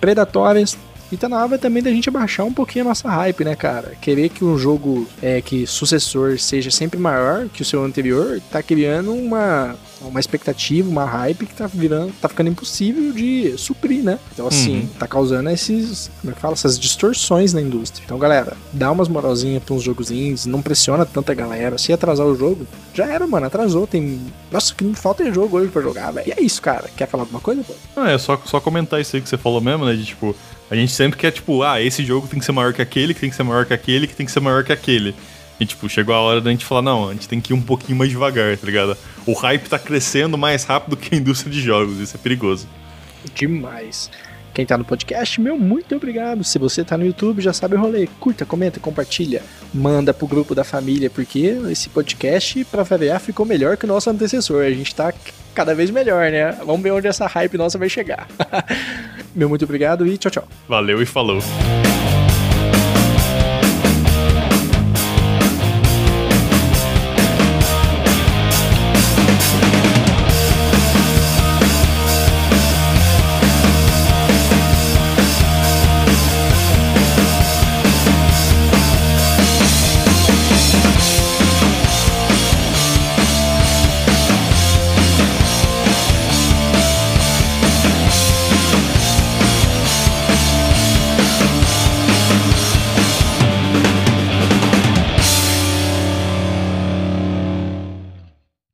predatórias. 0.00 0.76
E 1.10 1.16
tá 1.16 1.28
na 1.28 1.42
hora 1.42 1.58
também 1.58 1.82
da 1.82 1.90
gente 1.90 2.08
abaixar 2.08 2.46
um 2.46 2.52
pouquinho 2.52 2.84
a 2.84 2.88
nossa 2.88 3.08
hype, 3.08 3.44
né, 3.44 3.54
cara? 3.54 3.92
Querer 4.00 4.28
que 4.28 4.44
um 4.44 4.58
jogo 4.58 5.06
é 5.22 5.40
que 5.40 5.66
sucessor 5.66 6.38
seja 6.38 6.70
sempre 6.70 6.98
maior 6.98 7.48
que 7.48 7.62
o 7.62 7.64
seu 7.64 7.84
anterior, 7.84 8.40
tá 8.50 8.62
criando 8.62 9.12
uma 9.12 9.76
uma 10.00 10.20
expectativa, 10.20 10.88
uma 10.88 11.04
hype 11.04 11.46
que 11.46 11.54
tá 11.54 11.66
virando, 11.66 12.12
tá 12.20 12.28
ficando 12.28 12.50
impossível 12.50 13.12
de 13.12 13.56
suprir, 13.56 14.02
né? 14.02 14.18
Então, 14.32 14.46
assim, 14.46 14.80
uhum. 14.80 14.86
tá 14.98 15.06
causando 15.06 15.48
esses, 15.50 16.10
como 16.20 16.32
é 16.32 16.34
que 16.34 16.40
fala, 16.40 16.54
essas 16.54 16.78
distorções 16.78 17.52
na 17.52 17.60
indústria. 17.60 18.04
Então, 18.04 18.18
galera, 18.18 18.56
dá 18.72 18.90
umas 18.90 19.08
moralzinhas 19.08 19.62
pra 19.62 19.74
uns 19.74 19.82
jogos 19.82 20.10
indies, 20.10 20.46
não 20.46 20.62
pressiona 20.62 21.06
tanta 21.06 21.34
galera. 21.34 21.78
Se 21.78 21.92
atrasar 21.92 22.26
o 22.26 22.36
jogo, 22.36 22.66
já 22.94 23.06
era, 23.06 23.26
mano, 23.26 23.46
atrasou. 23.46 23.86
Tem. 23.86 24.20
Nossa, 24.50 24.74
que 24.74 24.94
falta 24.94 25.24
de 25.24 25.32
jogo 25.32 25.56
hoje 25.56 25.70
pra 25.70 25.82
jogar, 25.82 26.10
velho. 26.10 26.28
E 26.28 26.32
é 26.32 26.42
isso, 26.42 26.60
cara. 26.60 26.88
Quer 26.96 27.06
falar 27.06 27.24
alguma 27.24 27.40
coisa, 27.40 27.62
pô? 27.62 27.74
Não, 27.96 28.06
é 28.06 28.18
só, 28.18 28.40
só 28.44 28.60
comentar 28.60 29.00
isso 29.00 29.16
aí 29.16 29.22
que 29.22 29.28
você 29.28 29.38
falou 29.38 29.60
mesmo, 29.60 29.84
né? 29.84 29.94
De 29.94 30.04
tipo, 30.04 30.34
a 30.70 30.74
gente 30.74 30.92
sempre 30.92 31.18
quer, 31.18 31.30
tipo, 31.30 31.62
ah, 31.62 31.80
esse 31.80 32.04
jogo 32.04 32.26
tem 32.26 32.38
que 32.38 32.44
ser 32.44 32.52
maior 32.52 32.72
que 32.72 32.82
aquele, 32.82 33.14
que 33.14 33.20
tem 33.20 33.30
que 33.30 33.36
ser 33.36 33.44
maior 33.44 33.64
que 33.64 33.74
aquele, 33.74 34.06
que 34.06 34.14
tem 34.14 34.26
que 34.26 34.32
ser 34.32 34.40
maior 34.40 34.64
que 34.64 34.72
aquele. 34.72 35.14
E, 35.58 35.64
tipo, 35.64 35.88
chegou 35.88 36.14
a 36.14 36.20
hora 36.20 36.40
da 36.40 36.50
gente 36.50 36.64
falar, 36.64 36.82
não, 36.82 37.08
a 37.08 37.12
gente 37.12 37.28
tem 37.28 37.40
que 37.40 37.52
ir 37.52 37.56
um 37.56 37.62
pouquinho 37.62 37.96
mais 37.96 38.10
devagar, 38.10 38.56
tá 38.56 38.66
ligado? 38.66 38.96
O 39.24 39.32
hype 39.32 39.68
tá 39.68 39.78
crescendo 39.78 40.36
mais 40.36 40.64
rápido 40.64 40.96
que 40.96 41.14
a 41.14 41.18
indústria 41.18 41.50
de 41.50 41.60
jogos, 41.60 41.98
isso 41.98 42.16
é 42.16 42.18
perigoso. 42.18 42.68
Demais. 43.34 44.10
Quem 44.52 44.64
tá 44.64 44.76
no 44.76 44.84
podcast, 44.84 45.38
meu 45.40 45.58
muito 45.58 45.94
obrigado. 45.94 46.42
Se 46.42 46.58
você 46.58 46.82
tá 46.82 46.96
no 46.96 47.04
YouTube, 47.04 47.42
já 47.42 47.52
sabe 47.52 47.74
o 47.74 47.78
rolê. 47.78 48.08
Curta, 48.18 48.46
comenta, 48.46 48.80
compartilha, 48.80 49.42
manda 49.72 50.14
pro 50.14 50.26
grupo 50.26 50.54
da 50.54 50.64
família, 50.64 51.10
porque 51.10 51.58
esse 51.70 51.90
podcast, 51.90 52.64
pra 52.64 52.82
variar, 52.82 53.20
ficou 53.20 53.44
melhor 53.44 53.76
que 53.76 53.84
o 53.84 53.88
nosso 53.88 54.08
antecessor. 54.08 54.64
A 54.64 54.70
gente 54.70 54.94
tá 54.94 55.12
cada 55.54 55.74
vez 55.74 55.90
melhor, 55.90 56.30
né? 56.30 56.52
Vamos 56.64 56.82
ver 56.82 56.90
onde 56.90 57.06
essa 57.06 57.26
hype 57.26 57.58
nossa 57.58 57.76
vai 57.76 57.88
chegar. 57.88 58.26
meu 59.36 59.48
muito 59.48 59.64
obrigado 59.64 60.06
e 60.06 60.16
tchau, 60.16 60.30
tchau. 60.30 60.48
Valeu 60.68 61.00
e 61.02 61.06
falou. 61.06 61.40